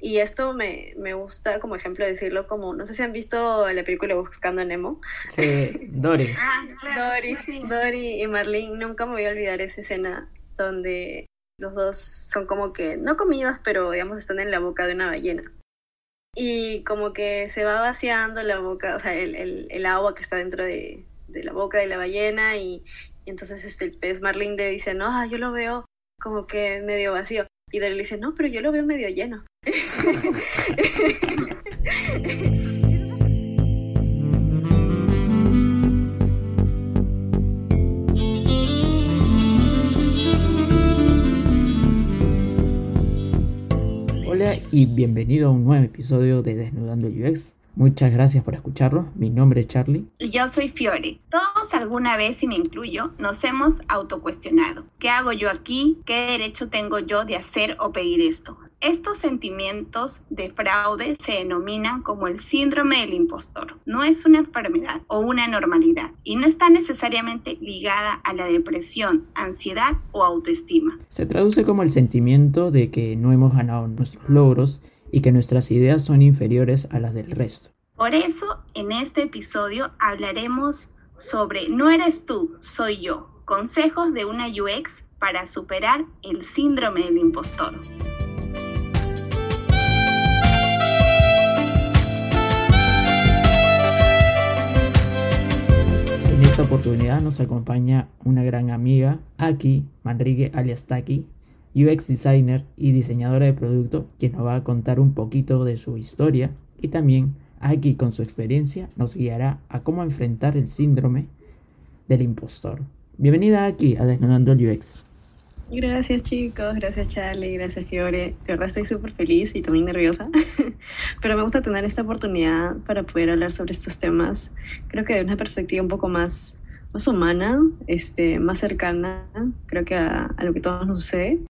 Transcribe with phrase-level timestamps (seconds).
[0.00, 3.82] Y esto me, me gusta como ejemplo decirlo como, no sé si han visto la
[3.82, 5.00] película Buscando a Nemo.
[5.28, 6.34] Sí, Dory.
[6.38, 7.62] Ah, claro, Dory, sí.
[7.68, 11.26] Dory y Marlene, nunca me voy a olvidar esa escena donde
[11.60, 15.08] los dos son como que, no comidos, pero digamos están en la boca de una
[15.08, 15.52] ballena.
[16.36, 20.22] Y como que se va vaciando la boca, o sea, el, el, el agua que
[20.22, 22.84] está dentro de, de la boca de la ballena y,
[23.24, 25.84] y entonces este, el pez Marlene le dice, no, ah, yo lo veo
[26.20, 27.46] como que medio vacío.
[27.70, 29.44] Y Dory le dice, no, pero yo lo veo medio lleno.
[44.26, 47.54] Hola y bienvenido a un nuevo episodio de Desnudando UX.
[47.74, 49.10] Muchas gracias por escucharlo.
[49.16, 50.06] Mi nombre es Charlie.
[50.18, 51.20] Y Yo soy Fiore.
[51.28, 54.86] Todos alguna vez, y me incluyo, nos hemos autocuestionado.
[54.98, 55.98] ¿Qué hago yo aquí?
[56.06, 58.56] ¿Qué derecho tengo yo de hacer o pedir esto?
[58.80, 63.76] Estos sentimientos de fraude se denominan como el síndrome del impostor.
[63.86, 69.26] No es una enfermedad o una normalidad y no está necesariamente ligada a la depresión,
[69.34, 70.96] ansiedad o autoestima.
[71.08, 75.72] Se traduce como el sentimiento de que no hemos ganado nuestros logros y que nuestras
[75.72, 77.70] ideas son inferiores a las del resto.
[77.96, 83.28] Por eso, en este episodio hablaremos sobre No eres tú, soy yo.
[83.44, 87.74] Consejos de una UX para superar el síndrome del impostor.
[96.38, 101.26] En esta oportunidad nos acompaña una gran amiga, Aki Manrique alias Taki,
[101.74, 105.96] UX designer y diseñadora de producto, quien nos va a contar un poquito de su
[105.96, 111.26] historia y también Aki con su experiencia nos guiará a cómo enfrentar el síndrome
[112.06, 112.82] del impostor.
[113.16, 115.07] Bienvenida Aki a Desnudando el UX.
[115.70, 118.34] Gracias chicos, gracias Charlie, gracias Fiore.
[118.46, 120.26] De verdad estoy súper feliz y también nerviosa,
[121.20, 124.54] pero me gusta tener esta oportunidad para poder hablar sobre estos temas,
[124.88, 126.58] creo que de una perspectiva un poco más,
[126.94, 129.26] más humana, este, más cercana,
[129.66, 131.40] creo que a, lo que todos nos sucede.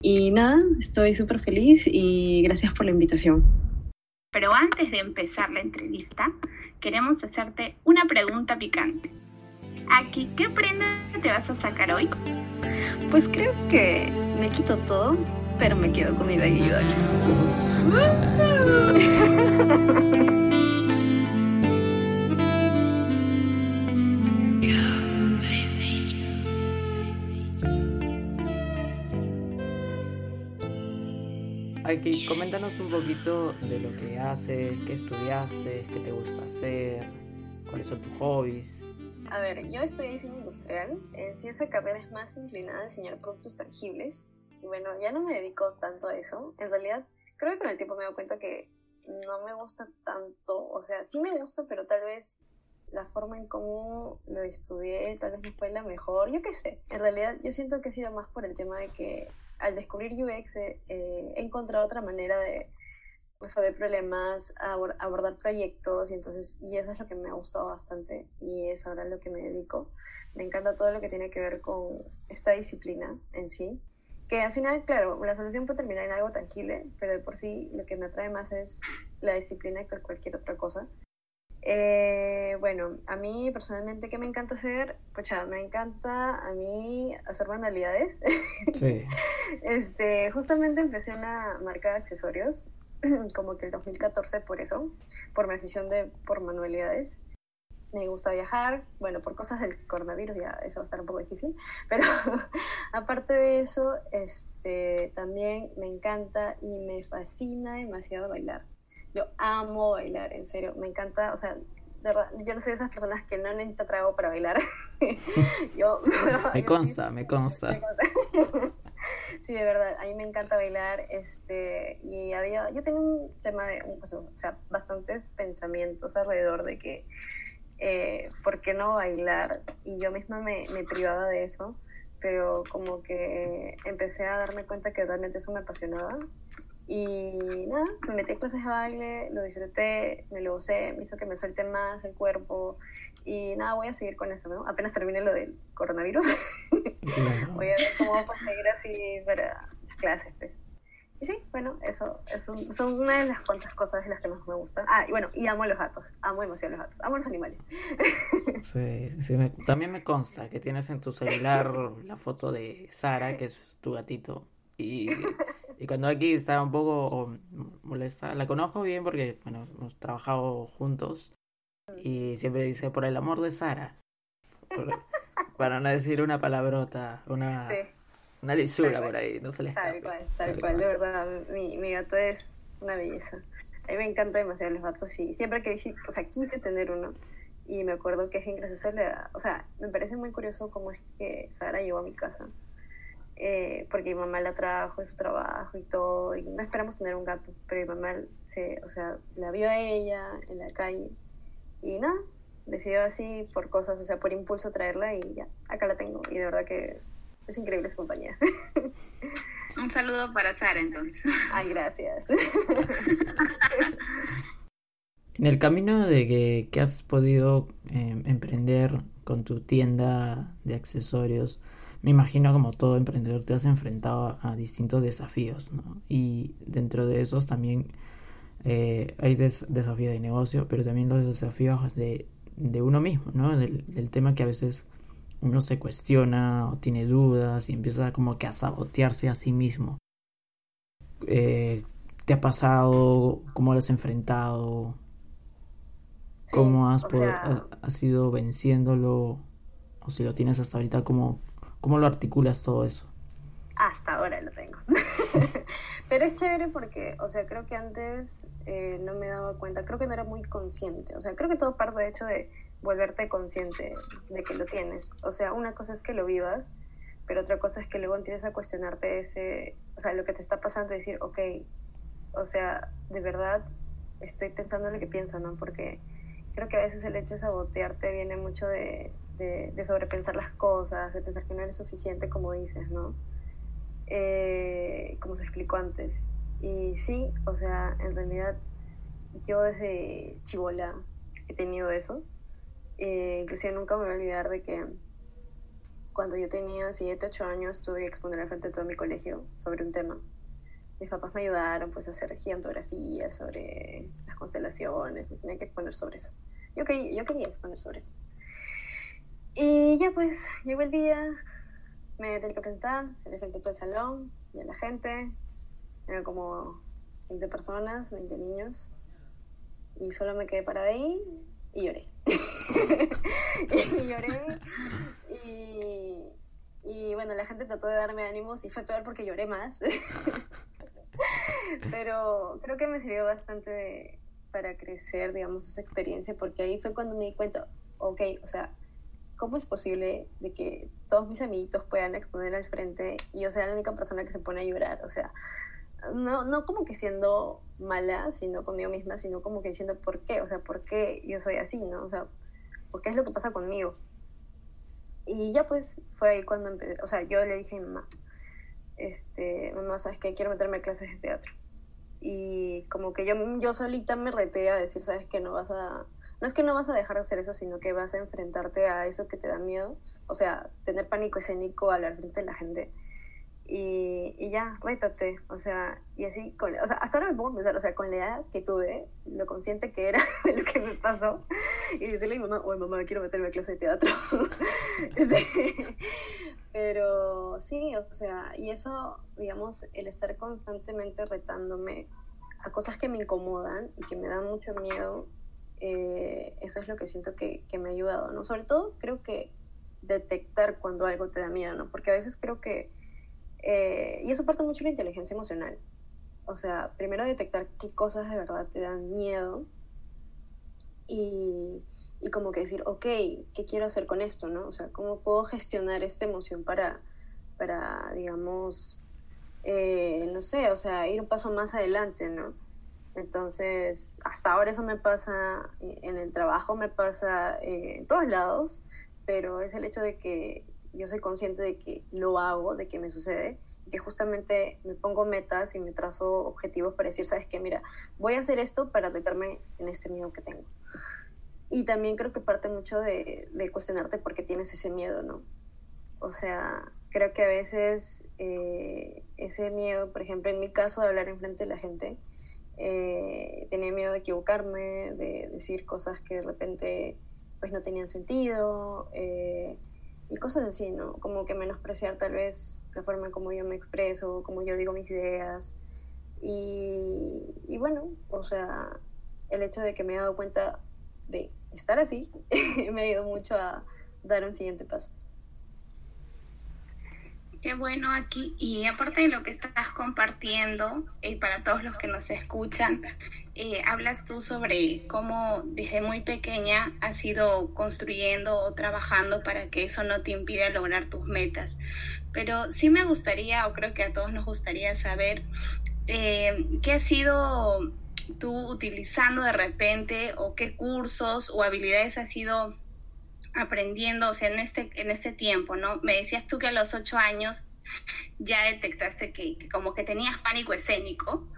[0.00, 3.42] Y nada, estoy súper feliz y gracias por la invitación.
[4.30, 6.30] Pero antes de empezar la entrevista,
[6.78, 9.10] queremos hacerte una pregunta picante.
[9.90, 10.86] Aquí, ¿qué prenda
[11.22, 12.08] te vas a sacar hoy?
[13.10, 15.16] Pues creo que me quito todo,
[15.58, 16.52] pero me quedo con mi doll.
[31.84, 37.06] Aki, coméntanos un poquito de lo que haces, qué estudiaste, qué te gusta hacer,
[37.68, 38.83] cuáles son tus hobbies.
[39.30, 41.02] A ver, yo estudié diseño industrial.
[41.14, 44.28] En sí, esa carrera es más inclinada a diseñar productos tangibles.
[44.62, 46.54] Y bueno, ya no me dedico tanto a eso.
[46.58, 48.70] En realidad, creo que con el tiempo me dado cuenta que
[49.06, 50.68] no me gusta tanto.
[50.68, 52.38] O sea, sí me gusta, pero tal vez
[52.92, 56.30] la forma en cómo lo estudié tal vez no fue la mejor.
[56.30, 56.80] Yo qué sé.
[56.90, 60.12] En realidad, yo siento que ha sido más por el tema de que al descubrir
[60.12, 62.70] UX eh, he encontrado otra manera de
[63.44, 67.66] resolver problemas, abor abordar proyectos y entonces y eso es lo que me ha gustado
[67.66, 69.90] bastante y es ahora lo que me dedico.
[70.34, 73.80] Me encanta todo lo que tiene que ver con esta disciplina en sí,
[74.28, 77.70] que al final, claro, la solución puede terminar en algo tangible, pero de por sí
[77.74, 78.80] lo que me atrae más es
[79.20, 80.88] la disciplina que cualquier otra cosa.
[81.66, 84.96] Eh, bueno, a mí personalmente, ¿qué me encanta hacer?
[85.14, 88.20] Pues ya, me encanta a mí hacer manualidades.
[88.72, 89.06] Sí.
[89.62, 92.66] Este, justamente empecé una marca de accesorios
[93.34, 94.90] como que el 2014 por eso,
[95.34, 97.18] por mi afición de, por manualidades.
[97.92, 101.20] Me gusta viajar, bueno, por cosas del coronavirus ya eso va a estar un poco
[101.20, 101.56] difícil,
[101.88, 102.04] pero
[102.92, 108.64] aparte de eso, este, también me encanta y me fascina demasiado bailar.
[109.14, 112.76] Yo amo bailar, en serio, me encanta, o sea, de verdad, yo no soy de
[112.76, 114.58] esas personas que no necesita trago para bailar.
[115.78, 116.00] yo,
[116.52, 117.68] Me consta, me consta.
[117.68, 118.72] me consta.
[119.46, 123.66] Sí, de verdad, a mí me encanta bailar, este, y había, yo tengo un tema
[123.66, 127.04] de, un- o sea, bastantes pensamientos alrededor de que,
[127.78, 129.62] eh, ¿por qué no bailar?
[129.84, 131.76] Y yo misma me, me privaba de eso,
[132.20, 136.18] pero como que empecé a darme cuenta que realmente eso me apasionaba.
[136.86, 141.16] Y nada, me metí a clases de baile, lo disfruté, me lo gocé, me hizo
[141.16, 142.78] que me suelte más el cuerpo.
[143.24, 144.66] Y nada, voy a seguir con eso, ¿no?
[144.68, 146.26] Apenas termine lo del coronavirus.
[146.70, 147.52] Claro.
[147.54, 150.34] Voy a ver cómo puedo seguir así para las clases.
[150.38, 150.52] pues.
[151.20, 154.46] Y sí, bueno, eso, eso son una de las cuantas cosas de las que más
[154.46, 154.84] me gustan.
[154.88, 157.18] Ah, y bueno, y amo a los gatos, amo demasiado a los gatos, amo a
[157.18, 157.58] los animales.
[158.62, 161.72] Sí, sí, me- también me consta que tienes en tu celular
[162.04, 164.48] la foto de Sara, que es tu gatito.
[164.76, 165.08] Y,
[165.78, 167.36] y cuando aquí estaba un poco
[167.82, 168.34] molesta.
[168.34, 171.32] La conozco bien porque, bueno, hemos trabajado juntos
[172.04, 173.96] y siempre dice por el amor de Sara.
[175.56, 177.68] para no decir una palabrota, una,
[178.42, 181.92] una lisura por ahí, no se le Tal cual, tal cual, de verdad, mi, mi
[181.92, 183.38] gato es una belleza.
[183.88, 187.14] A mí me encanta demasiado los gatos y siempre que o sea, quise tener uno
[187.66, 188.90] y me acuerdo que es gracioso,
[189.32, 192.46] o sea, me parece muy curioso cómo es que Sara llegó a mi casa.
[193.36, 197.16] Eh, porque mi mamá la trajo de su trabajo y todo, y no esperamos tener
[197.16, 201.10] un gato, pero mi mamá se, o sea, la vio a ella en la calle
[201.84, 202.14] y nada,
[202.66, 206.34] decidió así por cosas, o sea, por impulso traerla y ya, acá la tengo y
[206.34, 206.98] de verdad que
[207.46, 208.36] es increíble su compañía.
[209.76, 211.22] Un saludo para Sara entonces.
[211.52, 212.24] Ay, gracias.
[215.36, 216.28] En el camino de
[216.70, 221.60] que, has podido em, emprender con tu tienda de accesorios,
[222.02, 226.00] me imagino como todo emprendedor te has enfrentado a, distintos desafíos, ¿no?
[226.08, 227.88] Y dentro de esos también
[228.64, 233.56] eh, hay desafíos de negocio, pero también los desafíos de, uno mismo, ¿no?
[233.56, 234.86] Del, del, tema que a veces
[235.40, 239.98] uno se cuestiona o tiene dudas y empieza como que a sabotearse a sí mismo.
[241.26, 241.82] Eh,
[242.24, 243.42] ¿Te ha pasado?
[243.52, 244.94] ¿Cómo lo has enfrentado?
[246.52, 247.04] ¿Cómo has,
[247.82, 249.40] has ido venciéndolo?
[250.00, 251.40] O si lo tienes hasta ahorita, ¿cómo,
[251.84, 253.04] ¿Cómo lo articulas todo eso?
[253.76, 254.78] Hasta ahora lo tengo.
[256.14, 259.98] Pero es chévere porque, o sea, creo que antes eh, no me daba cuenta, creo
[259.98, 261.16] que no era muy consciente.
[261.16, 262.48] O sea, creo que todo parte de hecho de
[262.82, 263.92] volverte consciente
[264.28, 265.10] de que lo tienes.
[265.24, 266.72] O sea, una cosa es que lo vivas,
[267.26, 270.40] pero otra cosa es que luego empieces a cuestionarte ese, o sea, lo que te
[270.40, 271.36] está pasando y decir, ok,
[272.34, 273.64] o sea, de verdad
[274.20, 275.56] estoy pensando lo que pienso, ¿no?
[275.56, 275.98] Porque
[276.54, 281.12] creo que a veces el hecho de sabotearte viene mucho de, de, sobrepensar las cosas,
[281.12, 283.16] de pensar que no eres suficiente, como dices, ¿no?
[284.06, 286.24] Eh, como se explicó antes.
[286.60, 288.56] Y sí, o sea, en realidad
[289.46, 290.94] yo desde chivola
[291.48, 292.20] he tenido eso.
[292.98, 294.86] Eh, inclusive nunca me voy a olvidar de que
[296.12, 299.44] cuando yo tenía 7, 8 años tuve que exponer al frente de todo mi colegio
[299.58, 300.18] sobre un tema.
[301.00, 305.92] Mis papás me ayudaron pues a hacer gigantografías sobre las constelaciones, me tenía que exponer
[305.92, 306.30] sobre eso.
[306.76, 308.12] Yo, yo quería exponer sobre eso.
[309.56, 311.30] Y ya pues, llegó el día,
[312.18, 315.30] me tenía que presentar, se le todo el salón y a la gente,
[316.06, 316.82] eran como
[317.28, 318.90] 20 personas, 20 niños,
[319.96, 321.20] y solo me quedé parada ahí
[321.72, 322.08] y lloré.
[322.26, 324.60] y lloré
[325.44, 326.24] y,
[326.84, 329.80] y bueno, la gente trató de darme ánimos y fue peor porque lloré más.
[331.90, 334.20] Pero creo que me sirvió bastante
[334.52, 337.66] para crecer, digamos, esa experiencia, porque ahí fue cuando me di cuenta,
[337.98, 338.70] ok, o sea,
[339.44, 343.66] ¿cómo es posible de que todos mis amiguitos puedan exponer al frente y yo sea
[343.66, 345.04] la única persona que se pone a llorar?
[345.04, 345.34] O sea,
[346.14, 350.40] no, no como que siendo mala, sino conmigo misma, sino como que diciendo por qué,
[350.40, 352.02] o sea, por qué yo soy así, ¿no?
[352.04, 352.26] O sea,
[352.90, 353.96] ¿por qué es lo que pasa conmigo?
[355.26, 358.08] Y ya pues fue ahí cuando empecé, o sea, yo le dije a mi mamá,
[358.96, 360.32] este, mamá, ¿sabes qué?
[360.32, 361.52] Quiero meterme a clases de teatro.
[362.22, 365.40] Y como que yo, yo solita me reté a decir, ¿sabes qué?
[365.40, 366.06] No vas a
[366.44, 368.86] no es que no vas a dejar de hacer eso, sino que vas a enfrentarte
[368.86, 369.96] a eso que te da miedo,
[370.26, 372.92] o sea, tener pánico escénico al frente de la gente.
[373.64, 377.54] Y, ya, rétate, o sea, y así, con, o sea, hasta ahora me pongo a
[377.54, 380.80] pensar, o sea, con la edad que tuve, lo consciente que era de lo que
[380.80, 381.46] me pasó,
[381.94, 384.10] y decirle a mi mamá, oye mamá, quiero meterme a clase de teatro.
[386.74, 392.06] pero sí, o sea, y eso, digamos, el estar constantemente retándome
[392.62, 395.26] a cosas que me incomodan y que me dan mucho miedo,
[395.86, 398.42] eh, eso es lo que siento que, me ha ayudado, ¿no?
[398.42, 399.52] Sobre todo creo que
[400.00, 401.90] detectar cuando algo te da miedo, ¿no?
[401.90, 402.90] Porque a veces creo que,
[403.62, 405.76] eh, y eso parte mucho de la inteligencia emocional,
[406.46, 409.66] o sea, primero detectar qué cosas de verdad te dan miedo
[411.06, 411.82] y,
[412.22, 414.66] y como que decir, ok, ¿qué quiero hacer con esto, no?
[414.66, 417.02] O sea, ¿cómo puedo gestionar esta emoción para,
[417.58, 418.98] para digamos,
[419.64, 422.54] eh, no sé, o sea, ir un paso más adelante, ¿no?
[423.14, 428.82] Entonces, hasta ahora eso me pasa en el trabajo, me pasa en todos lados,
[429.24, 432.98] pero es el hecho de que yo soy consciente de que lo hago, de que
[432.98, 437.46] me sucede, y que justamente me pongo metas y me trazo objetivos para decir, sabes
[437.46, 437.82] qué, mira,
[438.18, 440.64] voy a hacer esto para retarme en este miedo que tengo.
[441.70, 445.42] Y también creo que parte mucho de, cuestionarte por qué tienes ese miedo, ¿no?
[446.20, 451.08] O sea, creo que a veces eh, ese miedo, por ejemplo, en mi caso de
[451.08, 452.16] hablar en frente de la gente,
[452.78, 457.18] eh, tenía miedo de equivocarme, de decir cosas que de repente
[457.60, 459.78] pues no tenían sentido eh,
[460.28, 461.14] y cosas así, ¿no?
[461.14, 464.92] Como que menospreciar tal vez la forma en como yo me expreso, como yo digo
[464.92, 465.76] mis ideas
[466.40, 467.00] Y,
[467.68, 469.00] y bueno, o sea,
[469.50, 470.80] el hecho de que me he dado cuenta
[471.28, 472.30] de estar así
[472.92, 473.84] me ha ayudado mucho a
[474.22, 475.10] dar un siguiente paso.
[477.64, 478.54] Qué bueno aquí.
[478.58, 483.00] Y aparte de lo que estás compartiendo, y para todos los que nos escuchan,
[483.54, 489.84] eh, hablas tú sobre cómo desde muy pequeña has ido construyendo o trabajando para que
[489.84, 491.74] eso no te impida lograr tus metas.
[492.34, 495.44] Pero sí me gustaría, o creo que a todos nos gustaría saber,
[496.06, 497.94] eh, ¿qué has sido
[498.38, 502.76] tú utilizando de repente o qué cursos o habilidades has ido
[503.54, 506.00] aprendiendo, o sea, en este, en este tiempo, ¿no?
[506.02, 507.64] Me decías tú que a los ocho años
[508.38, 511.48] ya detectaste que, como que tenías pánico escénico,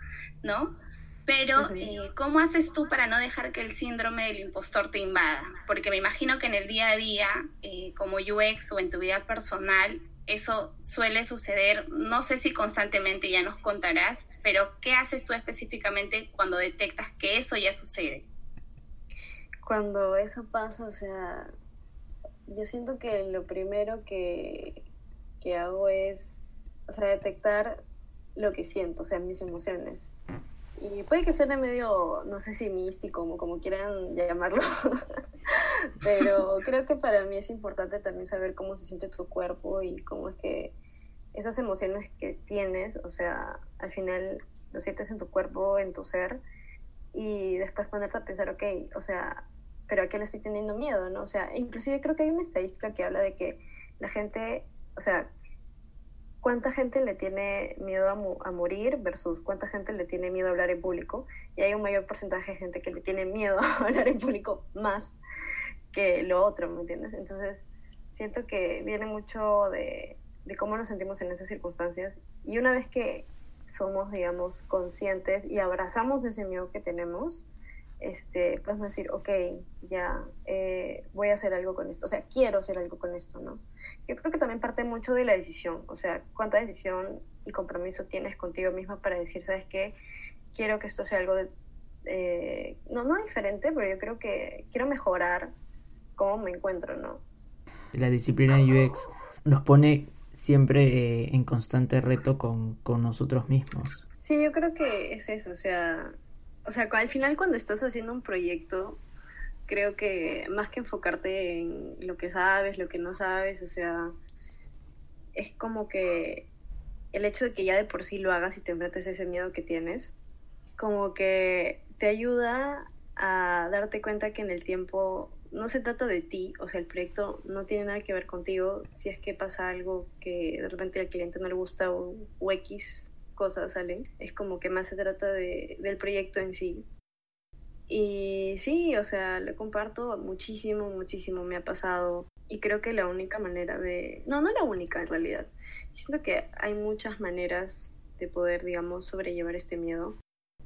[0.43, 0.79] ¿no?
[1.25, 5.43] Pero, eh, ¿cómo haces tú para no dejar que el síndrome del impostor te invada?
[5.67, 7.29] Porque me imagino que en el día a día,
[7.62, 13.31] eh, como UX o en tu vida personal, eso suele suceder, no sé si constantemente
[13.31, 18.25] ya nos contarás, pero ¿qué haces tú específicamente cuando detectas que eso ya sucede?
[19.65, 21.49] Cuando eso pasa, o sea,
[22.47, 24.83] yo siento que lo primero que,
[25.41, 26.43] que hago es,
[26.88, 27.83] o sea, detectar
[28.35, 30.15] lo que siento, o sea, mis emociones.
[30.79, 34.61] Y puede que suene medio, no sé si místico, como, como quieran llamarlo,
[36.03, 40.03] pero creo que para mí es importante también saber cómo se siente tu cuerpo y
[40.03, 40.73] cómo es que
[41.33, 44.38] esas emociones que tienes, o sea, al final
[44.73, 46.41] lo sientes en tu cuerpo, en tu ser,
[47.15, 48.62] y después ponerte a pensar, ok,
[48.95, 49.49] o sea,
[49.88, 51.23] pero a qué le estoy teniendo miedo, ¿no?
[51.23, 53.59] O sea, inclusive creo que hay una estadística que habla de que
[53.99, 54.64] la gente,
[54.97, 55.31] o sea,
[56.40, 60.71] cuánta gente le tiene miedo a, morir versus cuánta gente le tiene miedo a hablar
[60.71, 61.26] en público.
[61.57, 64.64] Y hay un mayor porcentaje de gente que le tiene miedo a hablar en público
[64.75, 65.11] más
[65.93, 67.14] que lo otro, ¿me entiendes?
[67.14, 67.66] Entonces,
[68.12, 72.23] siento que viene mucho de, de cómo nos sentimos en esas circunstancias.
[72.45, 73.25] Y una vez que
[73.66, 77.45] somos, digamos, conscientes y abrazamos ese miedo que tenemos,
[78.00, 79.29] este, pues decir, ok,
[79.88, 83.41] ya eh, voy a hacer algo con esto, o sea, quiero hacer algo con esto,
[83.41, 83.59] ¿no?
[84.07, 88.05] Yo creo que también parte mucho de la decisión, o sea, cuánta decisión y compromiso
[88.05, 89.95] tienes contigo misma para decir, ¿sabes qué?
[90.55, 91.49] Quiero que esto sea algo de,
[92.05, 95.50] eh, no, no diferente, pero yo creo que quiero mejorar
[96.15, 97.21] cómo me encuentro, ¿no?
[97.93, 99.09] La disciplina UX
[99.45, 104.07] nos pone siempre eh, en constante reto con, con nosotros mismos.
[104.19, 106.12] Sí, yo creo que es eso, o sea,
[106.66, 108.99] o sea, al final cuando estás haciendo un proyecto,
[109.66, 114.11] creo que más que enfocarte en lo que sabes, lo que no sabes, o sea,
[115.35, 116.46] es como que
[117.12, 119.52] el hecho de que ya de por sí lo hagas y te enfrentes ese miedo
[119.52, 120.12] que tienes,
[120.76, 126.20] como que te ayuda a darte cuenta que en el tiempo no se trata de
[126.20, 129.68] ti, o sea, el proyecto no tiene nada que ver contigo, si es que pasa
[129.68, 134.09] algo que de repente al cliente no le gusta o, o X cosas salen.
[134.19, 136.85] Es como que más se trata de, del proyecto en sí.
[137.88, 142.26] Y sí, o sea, lo comparto muchísimo, muchísimo, me ha pasado.
[142.49, 144.25] Y creo que la única manera de...
[144.26, 145.47] No, no la única en realidad.
[145.93, 150.16] Siento que hay muchas maneras de poder, digamos, sobrellevar este miedo.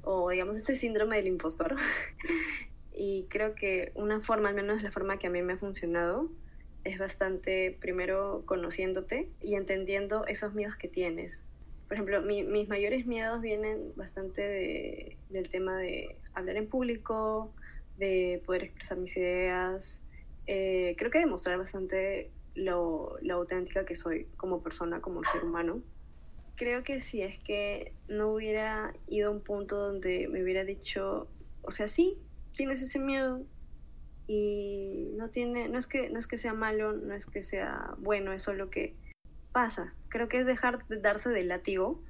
[0.02, 1.76] O, digamos, este síndrome del impostor.
[2.94, 6.30] y creo que una forma, al menos la forma que a mí me ha funcionado,
[6.84, 11.44] es bastante, primero, conociéndote y entendiendo esos miedos que tienes
[11.90, 17.52] por ejemplo, mis mayores miedos vienen bastante de, del tema de hablar en público,
[17.98, 20.04] de poder expresar mis ideas.
[20.46, 25.82] Eh, creo que demostrar bastante lo, lo, auténtica que soy como persona, como ser humano.
[26.54, 31.26] Creo que si es que no hubiera ido a un punto donde me hubiera dicho,
[31.62, 32.16] o sea, sí,
[32.52, 33.42] tienes ese miedo
[34.28, 37.96] y no tiene, no es que, no es que sea malo, no es que sea
[37.98, 38.94] bueno, es solo que
[39.52, 39.94] pasa.
[40.08, 42.02] Creo que es dejar de darse de látigo.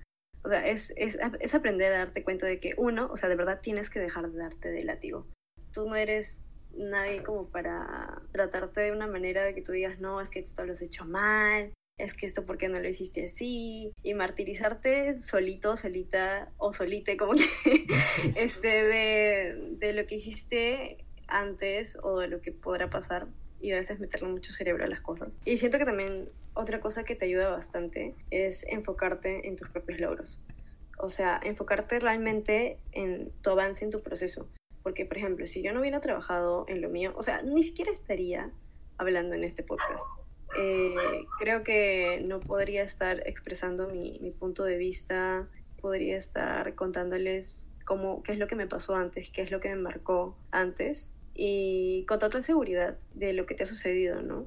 [0.43, 3.37] O sea, es, es, es, aprender a darte cuenta de que uno, o sea, de
[3.37, 5.27] verdad tienes que dejar de darte de látigo.
[5.73, 6.43] Tú no eres
[6.75, 10.65] nadie como para tratarte de una manera de que tú digas, no, es que esto
[10.65, 13.93] lo has hecho mal, es que esto, ¿por qué no lo hiciste así?
[14.03, 17.87] Y martirizarte solito, solita o solite, como que,
[18.37, 23.29] este, de, de lo que hiciste antes o de lo que podrá pasar
[23.61, 25.39] y a veces meterle mucho cerebro a las cosas.
[25.45, 30.01] Y siento que también otra cosa que te ayuda bastante es enfocarte en tus propios
[30.01, 30.43] logros.
[30.99, 34.49] O sea, enfocarte realmente en tu avance en tu proceso.
[34.83, 37.91] Porque, por ejemplo, si yo no hubiera trabajado en lo mío, o sea, ni siquiera
[37.91, 38.51] estaría
[38.99, 40.09] hablando en este podcast.
[40.59, 40.95] Eh,
[41.39, 45.49] creo que no podría estar expresando mi, mi, punto de vista,
[45.81, 49.69] podría estar contándoles cómo, qué es lo que me pasó antes, qué es lo que
[49.69, 54.47] me marcó antes, y con total seguridad de lo que te ha sucedido, ¿no?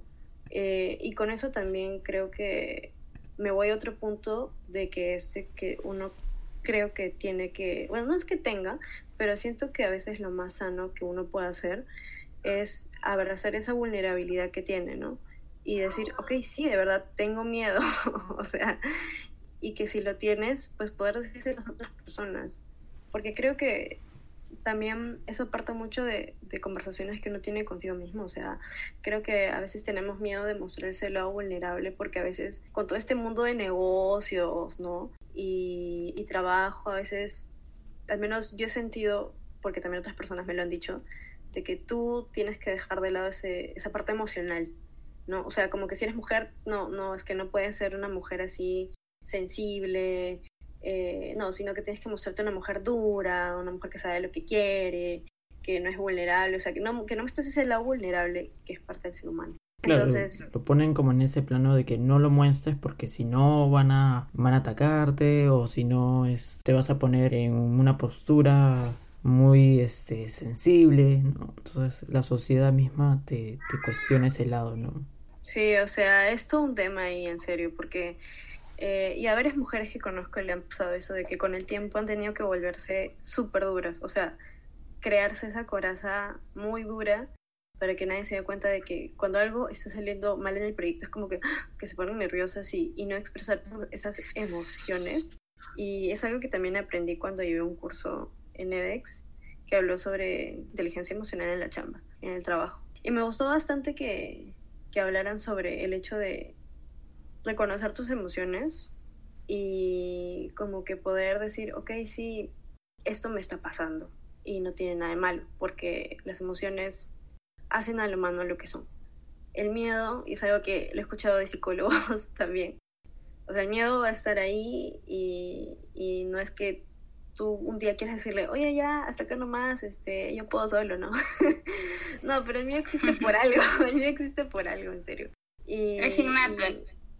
[0.49, 2.91] Eh, y con eso también creo que
[3.37, 6.11] me voy a otro punto de que es que uno
[6.61, 8.79] creo que tiene que, bueno, no es que tenga,
[9.17, 11.85] pero siento que a veces lo más sano que uno puede hacer
[12.43, 15.17] es abrazar esa vulnerabilidad que tiene, ¿no?
[15.63, 17.79] Y decir, ok, sí, de verdad tengo miedo,
[18.37, 18.79] o sea,
[19.61, 22.61] y que si lo tienes, pues poder decirse a otras personas.
[23.11, 23.99] Porque creo que
[24.63, 28.24] también eso parte mucho de, de, conversaciones que uno tiene consigo mismo.
[28.24, 28.60] O sea,
[29.01, 32.88] creo que a veces tenemos miedo de mostrarse el lado vulnerable porque a veces con
[32.88, 35.12] todo este mundo de negocios, ¿no?
[35.34, 37.53] Y, y trabajo, a veces,
[38.08, 41.03] al menos yo he sentido, porque también otras personas me lo han dicho,
[41.53, 44.70] de que tú tienes que dejar de lado ese, esa parte emocional,
[45.27, 45.46] ¿no?
[45.46, 48.10] O sea, como que si eres mujer, no, no, es que no puedes ser una
[48.10, 48.91] mujer así
[49.24, 50.41] sensible,
[50.83, 54.31] eh, no, sino que tienes que mostrarte una mujer dura, una mujer que sabe lo
[54.31, 55.23] que quiere,
[55.61, 58.73] que no es vulnerable, o sea, que no, que no estés ese lado vulnerable que
[58.73, 59.55] es parte del ser humano.
[59.81, 63.25] Claro, Entonces, lo ponen como en ese plano de que no lo muestres porque si
[63.25, 67.53] no van a, van a atacarte o si no es, te vas a poner en
[67.53, 71.53] una postura muy este, sensible, ¿no?
[71.57, 75.05] Entonces la sociedad misma te, te cuestiona ese lado, ¿no?
[75.41, 78.17] Sí, o sea, es todo un tema ahí, en serio, porque
[78.85, 81.65] eh, y a varias mujeres que conozco le han pasado eso de que con el
[81.65, 84.37] tiempo han tenido que volverse súper duras, o sea,
[84.99, 87.29] crearse esa coraza muy dura
[87.79, 90.73] para que nadie se dé cuenta de que cuando algo está saliendo mal en el
[90.73, 91.39] proyecto es como que,
[91.79, 95.37] que se ponen nerviosas y, y no expresar esas emociones.
[95.77, 99.25] Y es algo que también aprendí cuando llevé un curso en edX
[99.65, 102.83] que habló sobre inteligencia emocional en la chamba, en el trabajo.
[103.01, 104.53] Y me gustó bastante que,
[104.91, 106.53] que hablaran sobre el hecho de
[107.43, 108.93] reconocer tus emociones
[109.47, 112.51] y como que poder decir, ok, sí,
[113.05, 114.09] esto me está pasando
[114.43, 117.15] y no tiene nada de malo, porque las emociones
[117.69, 118.88] hacen a lo humano lo que son.
[119.53, 122.77] El miedo, y es algo que lo he escuchado de psicólogos también,
[123.45, 126.85] o sea, el miedo va a estar ahí y, y no es que
[127.35, 131.12] tú un día quieres decirle, oye, ya, hasta acá nomás, este, yo puedo solo, ¿no?
[132.23, 135.29] no, pero el miedo existe por algo, el miedo existe por algo, en serio.
[135.65, 136.63] Y, es innato.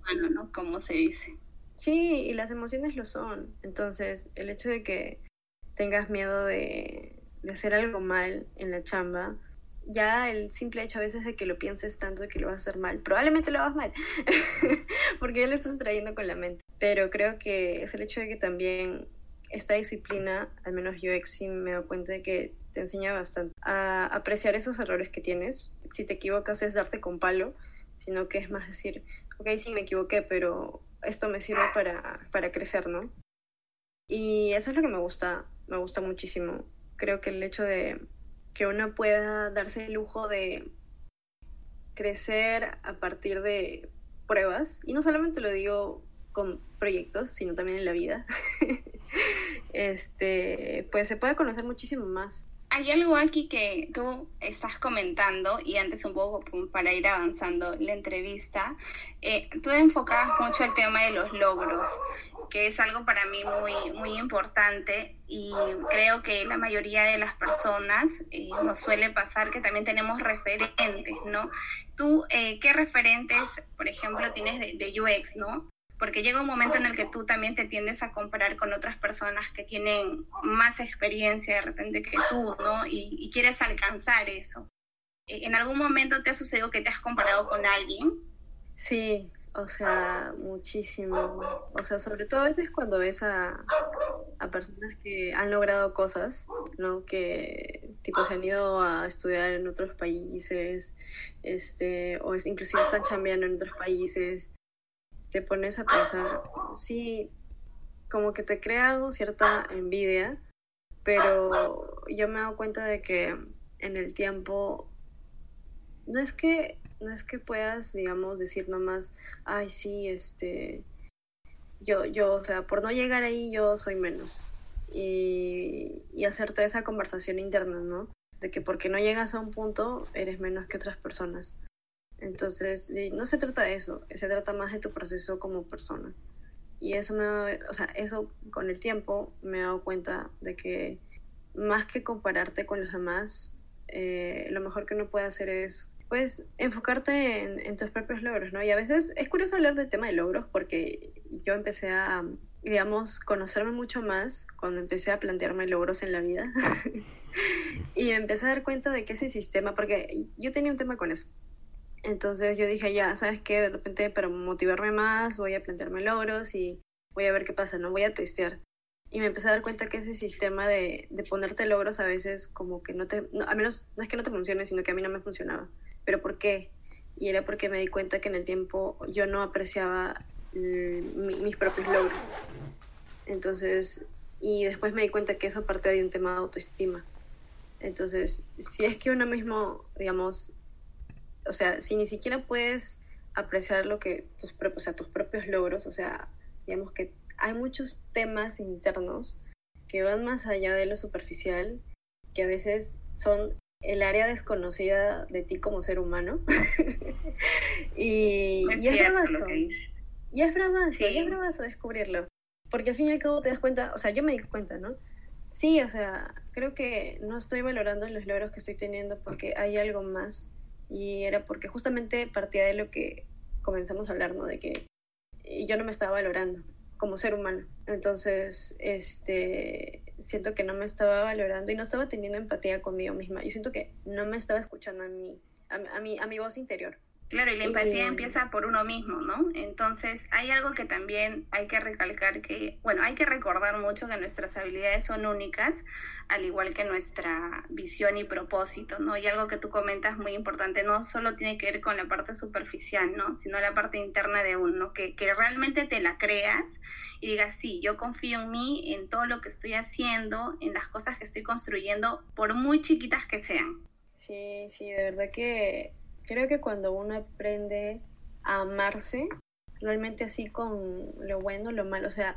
[0.04, 0.52] Bueno, ¿no?
[0.52, 1.38] Como se dice.
[1.76, 3.54] Sí, y las emociones lo son.
[3.64, 5.20] Entonces, el hecho de que
[5.76, 7.16] tengas miedo de,
[7.52, 9.36] hacer algo mal en la chamba,
[9.86, 12.70] ya el simple hecho a veces de que lo pienses tanto que lo vas a
[12.70, 13.94] hacer mal, probablemente lo hagas mal,
[15.20, 16.64] porque ya lo estás trayendo con la mente.
[16.80, 19.08] Pero creo que es el hecho de que también
[19.50, 24.06] esta disciplina, al menos yo sí me doy cuenta de que te enseña bastante a
[24.08, 25.70] apreciar esos errores que tienes.
[25.94, 27.54] Si te equivocas es darte con palo,
[27.96, 29.04] sino que es más decir,
[29.38, 33.12] ok, sí me equivoqué, pero esto me sirve para, para crecer, ¿no?
[34.08, 36.66] Y eso es lo que me gusta, me gusta muchísimo.
[36.96, 38.02] Creo que el hecho de
[38.54, 40.72] que uno pueda darse el lujo de
[41.96, 43.90] crecer a partir de
[44.28, 48.26] pruebas, y no solamente lo digo con proyectos, sino también en la vida,
[49.74, 55.78] este, pues se puede conocer muchísimo más hay algo aquí que tú estás comentando y
[55.78, 58.76] antes un poco para ir avanzando la entrevista,
[59.22, 61.88] eh, tú enfocabas mucho el tema de los logros,
[62.50, 65.54] que es algo para mí muy, muy importante y
[65.92, 71.16] creo que la mayoría de las personas eh, nos suele pasar que también tenemos referentes,
[71.28, 71.52] ¿no?
[71.96, 75.70] Tú, eh, ¿qué referentes, por ejemplo, tienes de, de UX, ¿no?
[76.04, 78.98] Porque llega un momento en el que tú también te tiendes a comparar con otras
[78.98, 82.86] personas que tienen más experiencia de repente que tú, ¿no?
[82.86, 84.68] Y, quieres alcanzar eso.
[85.28, 88.20] Eh, ¿En algún momento te ha sucedido que te has comparado con alguien?
[88.76, 91.42] Sí, o sea, muchísimo.
[91.72, 93.64] O sea, sobre todo a veces cuando ves a,
[94.40, 97.06] a personas que han logrado cosas, ¿no?
[97.06, 100.98] Que tipo se han ido a estudiar en otros países,
[101.44, 104.52] este, o es, inclusive están chambeando en otros países
[105.34, 106.44] te pones a pensar,
[106.76, 107.32] sí,
[108.08, 110.40] como que te crea cierta envidia,
[111.04, 113.36] pero yo me he dado cuenta de que
[113.80, 114.88] en el tiempo
[116.06, 120.84] no es que no es que puedas digamos decir nomás ay sí este
[121.82, 124.40] yo yo o sea por no llegar ahí yo soy menos
[124.94, 128.08] y, y hacerte esa conversación interna no
[128.40, 131.56] de que porque no llegas a un punto eres menos que otras personas
[132.24, 136.14] entonces, no se trata de eso, se trata más de tu proceso como persona.
[136.80, 137.26] Y eso me,
[137.70, 141.00] o sea, eso con el tiempo me he dado cuenta de que
[141.54, 143.56] más que compararte con los demás,
[143.88, 148.62] eh, lo mejor que uno puede hacer es pues enfocarte en, tus propios logros, ¿no?
[148.62, 151.12] Y a veces es curioso hablar del tema de logros porque
[151.44, 152.24] yo empecé a,
[152.62, 156.54] digamos, conocerme mucho más cuando empecé a plantearme logros en la vida
[157.96, 161.12] y empecé a dar cuenta de que ese sistema, porque yo tenía un tema con
[161.12, 161.26] eso,
[162.04, 163.62] entonces yo dije, ya, ¿sabes qué?
[163.62, 166.82] De repente para motivarme más voy a plantearme logros y
[167.14, 167.92] voy a ver qué pasa, ¿no?
[167.92, 168.60] Voy a testear.
[169.10, 172.48] Y me empecé a dar cuenta que ese sistema de, de ponerte logros a veces
[172.48, 173.30] como que no te...
[173.32, 175.20] No, a menos no es que no te funcione, sino que a mí no me
[175.20, 175.70] funcionaba.
[176.04, 176.70] ¿Pero por qué?
[177.16, 181.56] Y era porque me di cuenta que en el tiempo yo no apreciaba mm, mis
[181.56, 182.30] propios logros.
[183.28, 184.08] Entonces,
[184.42, 187.06] y después me di cuenta que eso parte de un tema de autoestima.
[187.80, 190.54] Entonces, si es que uno mismo, digamos,
[191.48, 193.04] o sea, si ni siquiera puedes
[193.36, 196.28] apreciar lo que tus o sea, tus propios logros, o sea,
[196.66, 199.40] digamos que hay muchos temas internos
[199.88, 201.80] que van más allá de lo superficial,
[202.34, 206.40] que a veces son el área desconocida de ti como ser humano.
[207.96, 209.46] y, y, es bravazo.
[210.32, 212.28] Y es bravazo, y es bravazo descubrirlo.
[212.72, 214.78] Porque al fin y al cabo te das cuenta, o sea, yo me di cuenta,
[214.78, 214.96] ¿no?
[215.52, 219.78] Sí, o sea, creo que no estoy valorando los logros que estoy teniendo porque hay
[219.78, 220.52] algo más.
[220.94, 223.26] Y era porque justamente partía de lo que
[223.64, 224.46] comenzamos a hablar, ¿no?
[224.46, 224.74] De que
[225.68, 226.62] yo no me estaba valorando
[226.98, 227.66] como ser humano.
[227.88, 233.44] Entonces, este, siento que no me estaba valorando y no estaba teniendo empatía conmigo misma.
[233.44, 237.00] Yo siento que no me estaba escuchando a mí, a, a, a mi voz interior.
[237.30, 239.50] Claro, y la empatía empieza por uno mismo, ¿no?
[239.56, 244.18] Entonces, hay algo que también hay que recalcar que, bueno, hay que recordar mucho que
[244.18, 245.84] nuestras habilidades son únicas,
[246.28, 249.18] al igual que nuestra visión y propósito, ¿no?
[249.18, 252.36] Y algo que tú comentas muy importante, no solo tiene que ver con la parte
[252.36, 253.36] superficial, ¿no?
[253.38, 256.80] Sino la parte interna de uno, que, que realmente te la creas
[257.20, 260.88] y digas, sí, yo confío en mí, en todo lo que estoy haciendo, en las
[260.88, 263.82] cosas que estoy construyendo, por muy chiquitas que sean.
[264.14, 265.94] Sí, sí, de verdad que
[266.26, 268.02] creo que cuando uno aprende
[268.44, 269.28] a amarse,
[269.80, 272.36] realmente así con lo bueno, lo malo, o sea,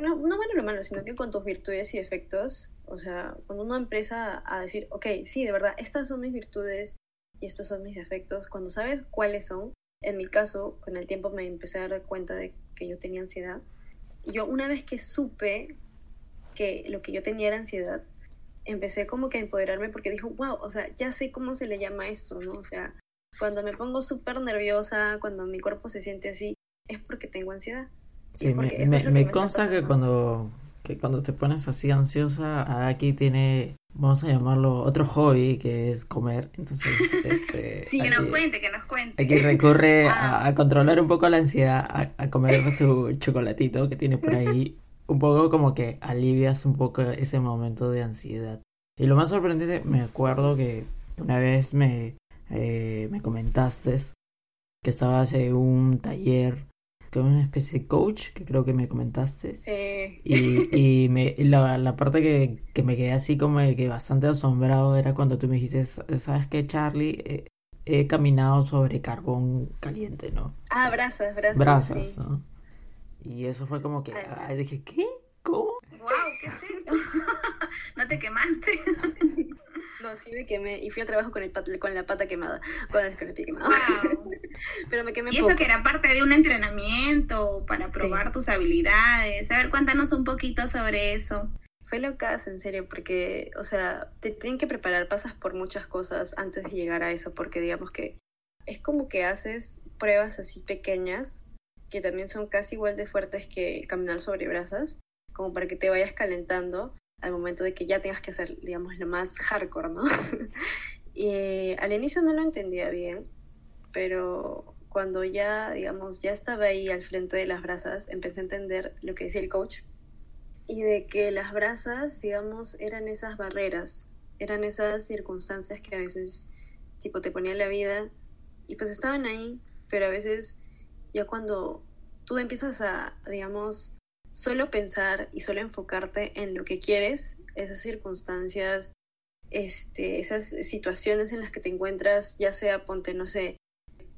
[0.00, 3.64] no, no bueno lo malo, sino que con tus virtudes y defectos, o sea, cuando
[3.64, 6.96] uno empieza a decir, ok, sí, de verdad, estas son mis virtudes
[7.40, 11.30] y estos son mis defectos, cuando sabes cuáles son, en mi caso, con el tiempo
[11.30, 13.60] me empecé a dar cuenta de que yo tenía ansiedad.
[14.24, 15.76] Y yo una vez que supe
[16.54, 18.02] que lo que yo tenía era ansiedad,
[18.64, 21.78] empecé como que a empoderarme porque dijo, wow, o sea, ya sé cómo se le
[21.78, 22.52] llama esto, ¿no?
[22.52, 22.94] O sea,
[23.38, 26.54] cuando me pongo súper nerviosa, cuando mi cuerpo se siente así,
[26.88, 27.88] es porque tengo ansiedad.
[28.34, 30.50] Sí, me, me, me, consta que cuando,
[30.82, 36.04] que cuando te pones así ansiosa, aquí tiene, vamos a llamarlo, otro hobby que es
[36.04, 36.50] comer.
[36.56, 36.86] Entonces,
[37.24, 37.86] este.
[37.88, 39.22] sí, que nos cuente, que nos cuente.
[39.22, 43.96] Aquí recurre a, a, controlar un poco la ansiedad, a, a comer su chocolatito que
[43.96, 44.78] tiene por ahí.
[45.08, 48.62] Un poco como que alivias un poco ese momento de ansiedad.
[48.98, 50.84] Y lo más sorprendente, me acuerdo que
[51.18, 52.14] una vez me,
[52.52, 53.96] eh, me comentaste
[54.82, 56.66] que estabas en un taller
[57.12, 59.54] con una especie de coach que creo que me comentaste.
[59.54, 60.20] Sí.
[60.24, 64.96] Y, y me, la, la, parte que, que, me quedé así como que bastante asombrado
[64.96, 67.22] era cuando tú me dijiste, ¿sabes qué, Charlie?
[67.24, 67.46] Eh,
[67.84, 70.54] he caminado sobre carbón caliente, ¿no?
[70.70, 71.58] Ah, brasas, brasas.
[71.58, 72.14] Brasas, sí.
[72.16, 72.42] ¿no?
[73.24, 75.06] Y eso fue como que, ay, dije, ¿qué?
[75.42, 75.72] ¿Cómo?
[75.98, 76.10] ¡Wow!
[76.40, 76.94] ¿Qué es eso?
[77.96, 78.80] ¿No te quemaste?
[80.02, 82.60] No, sí me quemé y fui a trabajo con, el con la pata quemada,
[82.90, 83.70] con el, con el pie quemado.
[83.70, 84.30] Wow.
[84.90, 88.32] Pero me quemé Y eso que era parte de un entrenamiento para probar sí.
[88.32, 89.50] tus habilidades.
[89.50, 91.50] A ver, cuéntanos un poquito sobre eso.
[91.82, 96.34] Fue locas, en serio, porque, o sea, te tienen que preparar, pasas por muchas cosas
[96.36, 98.18] antes de llegar a eso, porque digamos que
[98.66, 101.44] es como que haces pruebas así pequeñas,
[101.90, 105.00] que también son casi igual de fuertes que caminar sobre brasas,
[105.32, 108.98] como para que te vayas calentando al momento de que ya tengas que hacer, digamos,
[108.98, 110.04] lo más hardcore, ¿no?
[111.14, 113.26] y eh, al inicio no lo entendía bien,
[113.92, 118.94] pero cuando ya, digamos, ya estaba ahí al frente de las brasas, empecé a entender
[119.02, 119.80] lo que decía el coach
[120.66, 126.50] y de que las brasas, digamos, eran esas barreras, eran esas circunstancias que a veces,
[126.98, 128.10] tipo, te ponían la vida
[128.66, 130.58] y pues estaban ahí, pero a veces
[131.14, 131.82] ya cuando
[132.24, 133.94] tú empiezas a, digamos,
[134.32, 138.92] solo pensar y solo enfocarte en lo que quieres, esas circunstancias,
[139.50, 143.56] este, esas situaciones en las que te encuentras, ya sea ponte, no sé,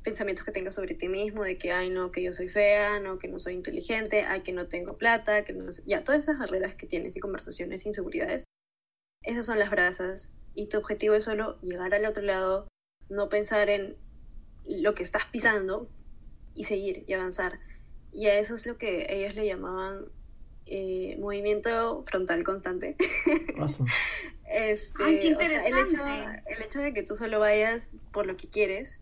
[0.03, 3.19] pensamientos que tengas sobre ti mismo, de que, ay, no, que yo soy fea, no,
[3.19, 6.75] que no soy inteligente, ay, que no tengo plata, que no ya, todas esas barreras
[6.75, 8.45] que tienes y conversaciones, inseguridades,
[9.23, 12.69] esas son las brasas y tu objetivo es solo llegar al otro lado,
[13.09, 13.97] no pensar en
[14.65, 15.89] lo que estás pisando
[16.55, 17.59] y seguir y avanzar.
[18.15, 20.05] Y a eso es lo que ellos le llamaban
[20.67, 22.97] eh, movimiento frontal constante.
[23.59, 23.91] Awesome.
[24.51, 26.23] este, Ay, qué o sea, el, interesante.
[26.23, 29.01] hecho, el hecho de que tú solo vayas por lo que quieres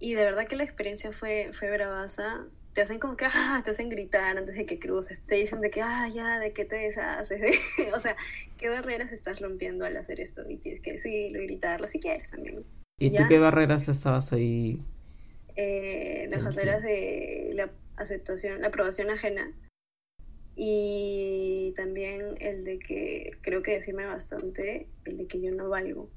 [0.00, 2.46] y de verdad que la experiencia fue, fue bravaza.
[2.74, 5.20] Te hacen como que, ah, te hacen gritar antes de que cruces.
[5.26, 7.40] Te dicen de que, ah, ya, de qué te deshaces.
[7.94, 8.16] o sea,
[8.58, 10.42] qué barreras estás rompiendo al hacer esto.
[10.50, 12.64] Y tienes que decirlo y gritarlo si quieres también.
[12.98, 13.22] ¿Y ¿Ya?
[13.22, 14.80] tú qué barreras estabas ahí?
[15.54, 16.46] Eh, las Sí.
[16.46, 19.52] barreras de la aceptación, la aprobación ajena.
[20.56, 26.10] Y también el de que creo que decirme bastante, el de que yo no valgo.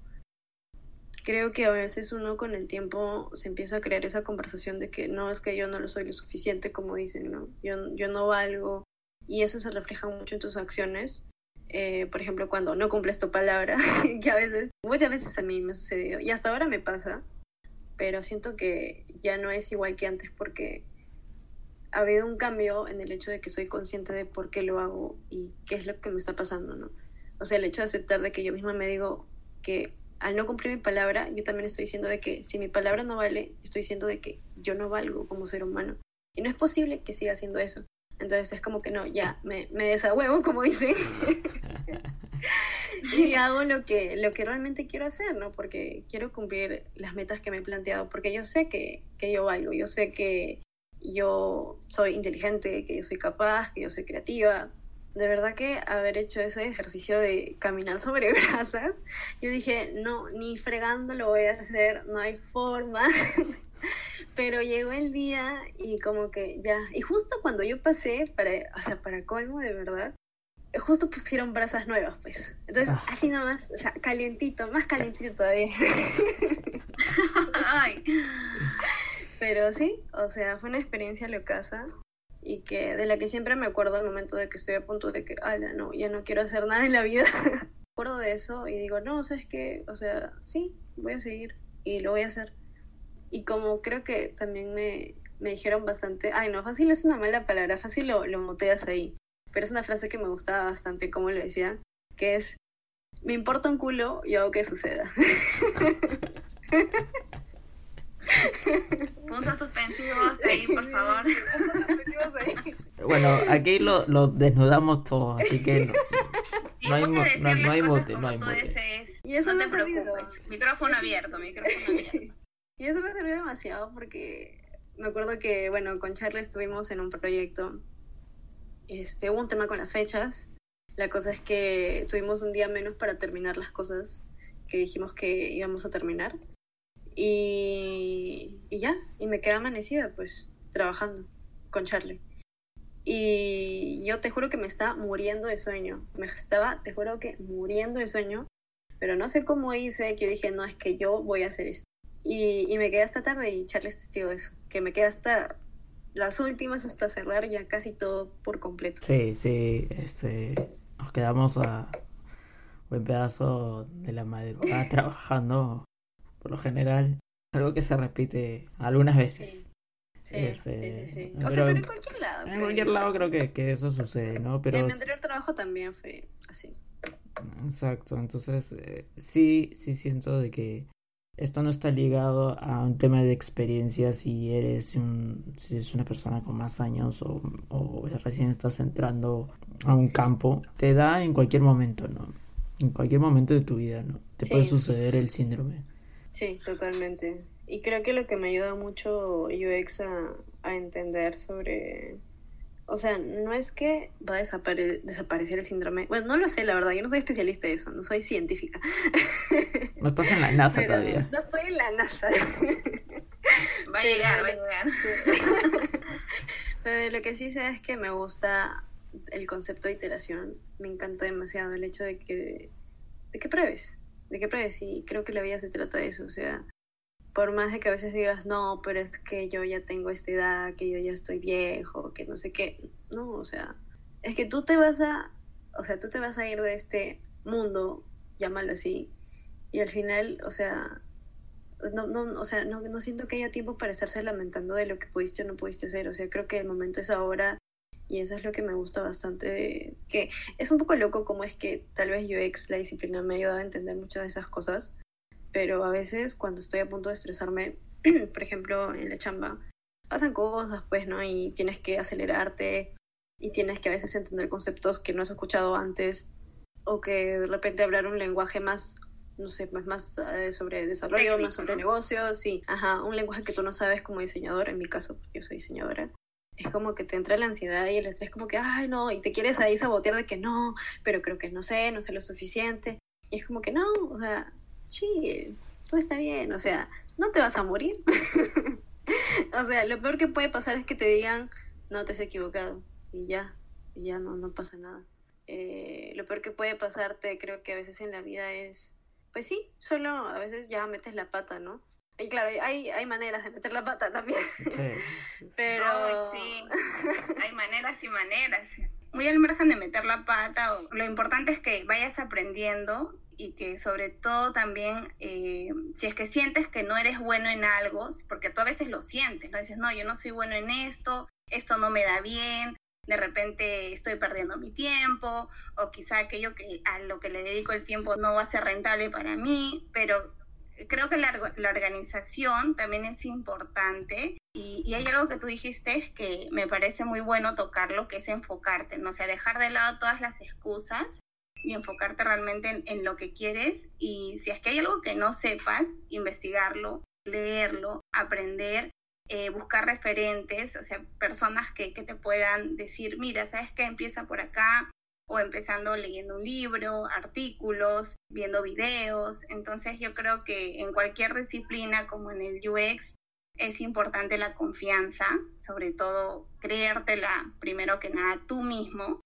[1.24, 4.90] Creo que a veces uno con el tiempo se empieza a crear esa conversación de
[4.90, 7.50] que no es que yo no lo soy lo suficiente como dicen, ¿no?
[7.64, 8.84] Yo, yo no valgo.
[9.28, 11.26] Y eso se refleja mucho en tus acciones.
[11.70, 13.78] Eh, por ejemplo, cuando no cumples tu palabra,
[14.22, 17.22] que a veces, muchas veces a mí me sucedió, y hasta ahora me pasa,
[17.98, 20.84] pero siento que ya no es igual que antes porque
[21.92, 24.80] ha habido un cambio en el hecho de que soy consciente de por qué lo
[24.80, 26.92] hago y qué es lo que me está pasando, ¿no?
[27.40, 29.28] O sea, el hecho de aceptar de que yo misma me digo
[29.62, 33.04] que al no cumplir mi palabra, yo también estoy diciendo de que si mi palabra
[33.04, 35.98] no vale, estoy diciendo de que yo no valgo como ser humano.
[36.36, 37.86] Y no es posible que siga haciendo eso.
[38.20, 40.96] Entonces es como que no, ya, me, me desahuevo, como dicen.
[43.18, 45.52] y hago lo que, lo que realmente quiero hacer, ¿no?
[45.52, 49.46] Porque quiero cumplir las metas que me he planteado, porque yo sé que, que yo
[49.46, 50.62] valgo, yo sé que
[51.02, 54.70] yo soy inteligente, que yo soy capaz, que yo soy creativa.
[55.16, 58.94] De verdad que haber hecho ese ejercicio de caminar sobre brasas,
[59.42, 63.08] yo dije, no, ni fregando lo voy a hacer, no hay forma.
[64.36, 68.82] Pero llegó el día y como que ya, y justo cuando yo pasé, para, o
[68.82, 70.14] sea, para colmo de verdad,
[70.80, 72.56] justo pusieron brasas nuevas, pues.
[72.68, 73.06] Entonces, ah.
[73.12, 75.70] así nomás, o sea, calientito, más calientito todavía.
[77.66, 78.04] Ay.
[79.40, 81.88] Pero sí, o sea, fue una experiencia locasa
[82.42, 85.12] y que de la que siempre me acuerdo al momento de que estoy a punto
[85.12, 87.26] de que, ala, no, ya no quiero hacer nada en la vida.
[87.44, 89.84] me acuerdo de eso y digo, no, ¿sabes qué?
[89.88, 92.54] O sea, sí, voy a seguir y lo voy a hacer.
[93.30, 97.46] Y como creo que también me, me dijeron bastante, ay, no, fácil es una mala
[97.46, 99.16] palabra, fácil lo, lo moteas ahí.
[99.52, 101.80] Pero es una frase que me gustaba bastante, como lo decía,
[102.16, 102.58] que es,
[103.24, 105.12] me importa un culo, yo hago que suceda.
[109.28, 111.26] Puntos suspensivos ahí, por favor.
[113.04, 115.94] Bueno, aquí lo, lo desnudamos todo, así que no,
[116.90, 119.06] no, hay, no, no, hay mote, no hay mote.
[119.24, 120.48] Y eso no te preocupes.
[120.48, 122.34] Micrófono abierto, micrófono abierto.
[122.80, 124.56] Y eso me sirvió demasiado porque
[124.98, 127.80] me acuerdo que, bueno, con Charlie estuvimos en un proyecto.
[128.88, 130.50] Este, hubo un tema con las fechas.
[130.96, 134.24] La cosa es que tuvimos un día menos para terminar las cosas
[134.68, 136.36] que dijimos que íbamos a terminar.
[137.18, 141.26] Y, y ya, y me quedé amanecida, pues, trabajando
[141.72, 142.22] con Charlie.
[143.04, 146.06] Y yo te juro que me estaba muriendo de sueño.
[146.14, 148.46] Me estaba, te juro que muriendo de sueño.
[149.00, 151.68] Pero no sé cómo hice que yo dije, no, es que yo voy a hacer
[151.68, 151.86] esto.
[152.24, 154.52] Y, y me quedé hasta tarde y Charlie es testigo de eso.
[154.70, 155.58] Que me quedé hasta
[156.14, 159.02] las últimas hasta cerrar ya casi todo por completo.
[159.02, 161.90] Sí, sí, este, nos quedamos a
[162.90, 165.87] buen pedazo de la madrugada trabajando
[166.48, 167.20] por lo general,
[167.54, 169.66] algo que se repite algunas veces.
[170.24, 172.48] Sí, este, sí, sí, O sea, pero en cualquier lado.
[172.48, 174.62] En cualquier lado creo que, que eso sucede, ¿no?
[174.62, 174.78] Pero...
[174.78, 176.72] En mi anterior trabajo también fue así.
[177.66, 180.88] Exacto, entonces eh, sí, sí siento de que
[181.36, 186.06] esto no está ligado a un tema de experiencia si eres un, si eres una
[186.06, 189.50] persona con más años o, o recién estás entrando
[189.84, 192.34] a un campo, te da en cualquier momento, ¿no?
[192.80, 194.22] En cualquier momento de tu vida, ¿no?
[194.38, 195.84] Te puede suceder el síndrome.
[196.38, 197.44] Sí, totalmente.
[197.66, 202.18] Y creo que lo que me ayuda mucho UX a, a entender sobre...
[202.86, 206.06] O sea, no es que va a desaparecer el síndrome.
[206.06, 206.92] Bueno, no lo sé, la verdad.
[206.92, 208.80] Yo no soy especialista de eso, no soy científica.
[210.00, 211.28] No estás en la NASA todavía.
[211.32, 212.30] No estoy en la NASA.
[213.94, 214.88] Va a llegar, va a llegar.
[216.84, 218.84] Pero lo que sí sé es que me gusta
[219.32, 220.56] el concepto de iteración.
[220.80, 222.70] Me encanta demasiado el hecho de que,
[223.32, 223.98] de que pruebes
[224.30, 226.66] de qué pruebes y creo que la vida se trata de eso, o sea,
[227.34, 230.32] por más de que a veces digas, no, pero es que yo ya tengo esta
[230.32, 233.76] edad, que yo ya estoy viejo, que no sé qué, no, o sea,
[234.24, 235.32] es que tú te vas a,
[235.78, 238.04] o sea, tú te vas a ir de este mundo,
[238.40, 239.12] llámalo así,
[239.72, 241.02] y al final, o sea,
[241.94, 244.98] no, no, o sea, no, no siento que haya tiempo para estarse lamentando de lo
[244.98, 247.58] que pudiste o no pudiste hacer, o sea, creo que el momento es ahora
[248.08, 251.56] y eso es lo que me gusta bastante, que es un poco loco como es
[251.56, 254.96] que tal vez UX, la disciplina, me ha ayudado a entender muchas de esas cosas,
[255.52, 257.78] pero a veces cuando estoy a punto de estresarme,
[258.34, 259.60] por ejemplo, en la chamba,
[260.08, 261.22] pasan cosas, pues, ¿no?
[261.24, 262.92] Y tienes que acelerarte
[263.40, 266.32] y tienes que a veces entender conceptos que no has escuchado antes
[266.86, 268.96] o que de repente hablar un lenguaje más
[269.38, 273.54] no sé, más, más eh, sobre desarrollo, más sobre negocios, sí, ajá, un lenguaje que
[273.54, 276.10] tú no sabes como diseñador, en mi caso, porque yo soy diseñadora,
[276.58, 279.22] es como que te entra la ansiedad y el estrés como que, ay, no, y
[279.22, 282.22] te quieres ahí sabotear de que no, pero creo que no sé, no sé lo
[282.22, 283.00] suficiente.
[283.30, 284.52] Y es como que no, o sea,
[284.88, 285.58] chill,
[285.90, 287.98] todo está bien, o sea, no te vas a morir.
[289.54, 291.50] o sea, lo peor que puede pasar es que te digan,
[291.90, 292.82] no te has equivocado,
[293.14, 293.54] y ya.
[293.96, 295.04] y ya no, no pasa nada.
[295.46, 298.96] Eh, lo peor que puede pasarte, creo que a veces en la vida es,
[299.32, 301.82] pues sí, solo a veces ya metes la pata, ¿no?
[302.20, 304.42] Y claro, hay, hay maneras de meter la pata también.
[304.72, 306.32] Sí, Pero...
[306.32, 306.64] sí,
[307.42, 308.70] hay maneras y maneras.
[309.14, 313.78] Muy al margen de meter la pata, lo importante es que vayas aprendiendo y que
[313.78, 318.50] sobre todo también, eh, si es que sientes que no eres bueno en algo, porque
[318.50, 319.60] tú a veces lo sientes, ¿no?
[319.60, 322.76] Dices, no, yo no soy bueno en esto, esto no me da bien,
[323.06, 327.72] de repente estoy perdiendo mi tiempo, o quizá aquello que a lo que le dedico
[327.72, 330.34] el tiempo no va a ser rentable para mí, pero
[330.88, 336.14] creo que la, la organización también es importante y, y, hay algo que tú dijiste
[336.16, 339.14] que me parece muy bueno tocarlo, que es enfocarte, ¿no?
[339.14, 341.20] Sea, dejar de lado todas las excusas
[341.64, 345.34] y enfocarte realmente en, lo que quieres y si es que hay algo que no
[345.34, 348.92] sepas, investigarlo, leerlo, aprender,
[349.30, 353.84] eh, buscar referentes, o sea, personas que, que te puedan decir, mira, ¿sabes qué?
[353.84, 354.90] Empieza por acá,
[355.28, 359.44] o empezando leyendo un libro, artículos, viendo videos.
[359.50, 363.16] Entonces yo creo que en cualquier disciplina como en el UX
[363.58, 369.22] es importante la confianza, sobre todo creértela primero que nada tú mismo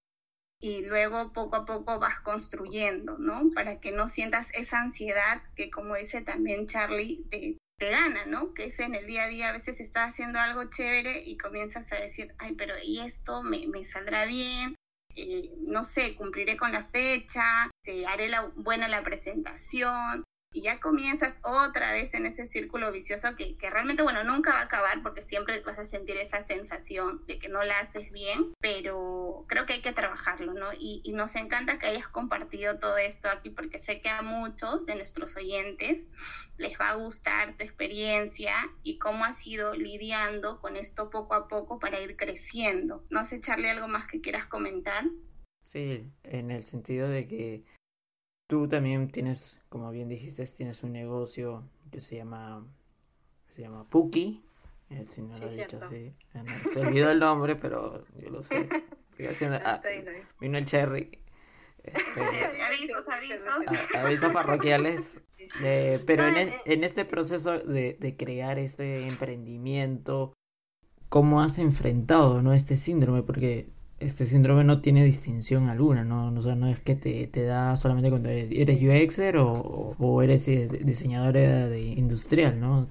[0.61, 3.49] y luego poco a poco vas construyendo, ¿no?
[3.53, 8.53] Para que no sientas esa ansiedad que como dice también Charlie, te, te gana, ¿no?
[8.53, 11.91] Que es en el día a día, a veces estás haciendo algo chévere y comienzas
[11.91, 14.75] a decir, ay, pero ¿y esto me, me saldrá bien?
[15.15, 20.81] Eh, no sé, cumpliré con la fecha, te haré la, buena la presentación, y ya
[20.81, 25.23] comienzas otra vez en ese círculo vicioso que, realmente, bueno, nunca va a acabar porque
[25.23, 29.73] siempre vas a sentir esa sensación de que no la haces bien, pero creo que
[29.73, 30.67] hay que trabajarlo, ¿no?
[30.77, 34.95] Y, nos encanta que hayas compartido todo esto aquí porque sé que a muchos de
[34.95, 36.07] nuestros oyentes
[36.57, 41.47] les va a gustar tu experiencia y cómo has ido lidiando con esto poco a
[41.47, 43.05] poco para ir creciendo.
[43.09, 45.03] No sé, echarle algo más que quieras comentar.
[45.61, 47.65] Sí, en el sentido de que
[48.51, 52.67] Tú también tienes, como bien dijiste, tienes un negocio que se llama
[53.47, 54.43] se llama Puki.
[54.89, 56.13] El señor lo ha dicho así.
[56.73, 58.67] Se olvidó el nombre, pero yo lo sé.
[59.15, 59.57] Sigue haciendo.
[59.63, 59.81] Ah,
[60.41, 61.17] vino el cherry.
[61.83, 63.95] Este, avisos, avisos.
[63.95, 65.23] avisos parroquiales.
[65.63, 70.33] Eh, pero en, e, en, este proceso de, de crear este emprendimiento,
[71.07, 72.53] ¿cómo has enfrentado ¿no?
[72.53, 73.23] este síndrome?
[73.23, 73.69] Porque
[74.01, 76.33] este síndrome no tiene distinción alguna, ¿no?
[76.37, 80.47] O sea, no es que te, te da solamente cuando eres UXer o, o eres
[80.47, 82.87] eh, diseñadora de industrial, ¿no?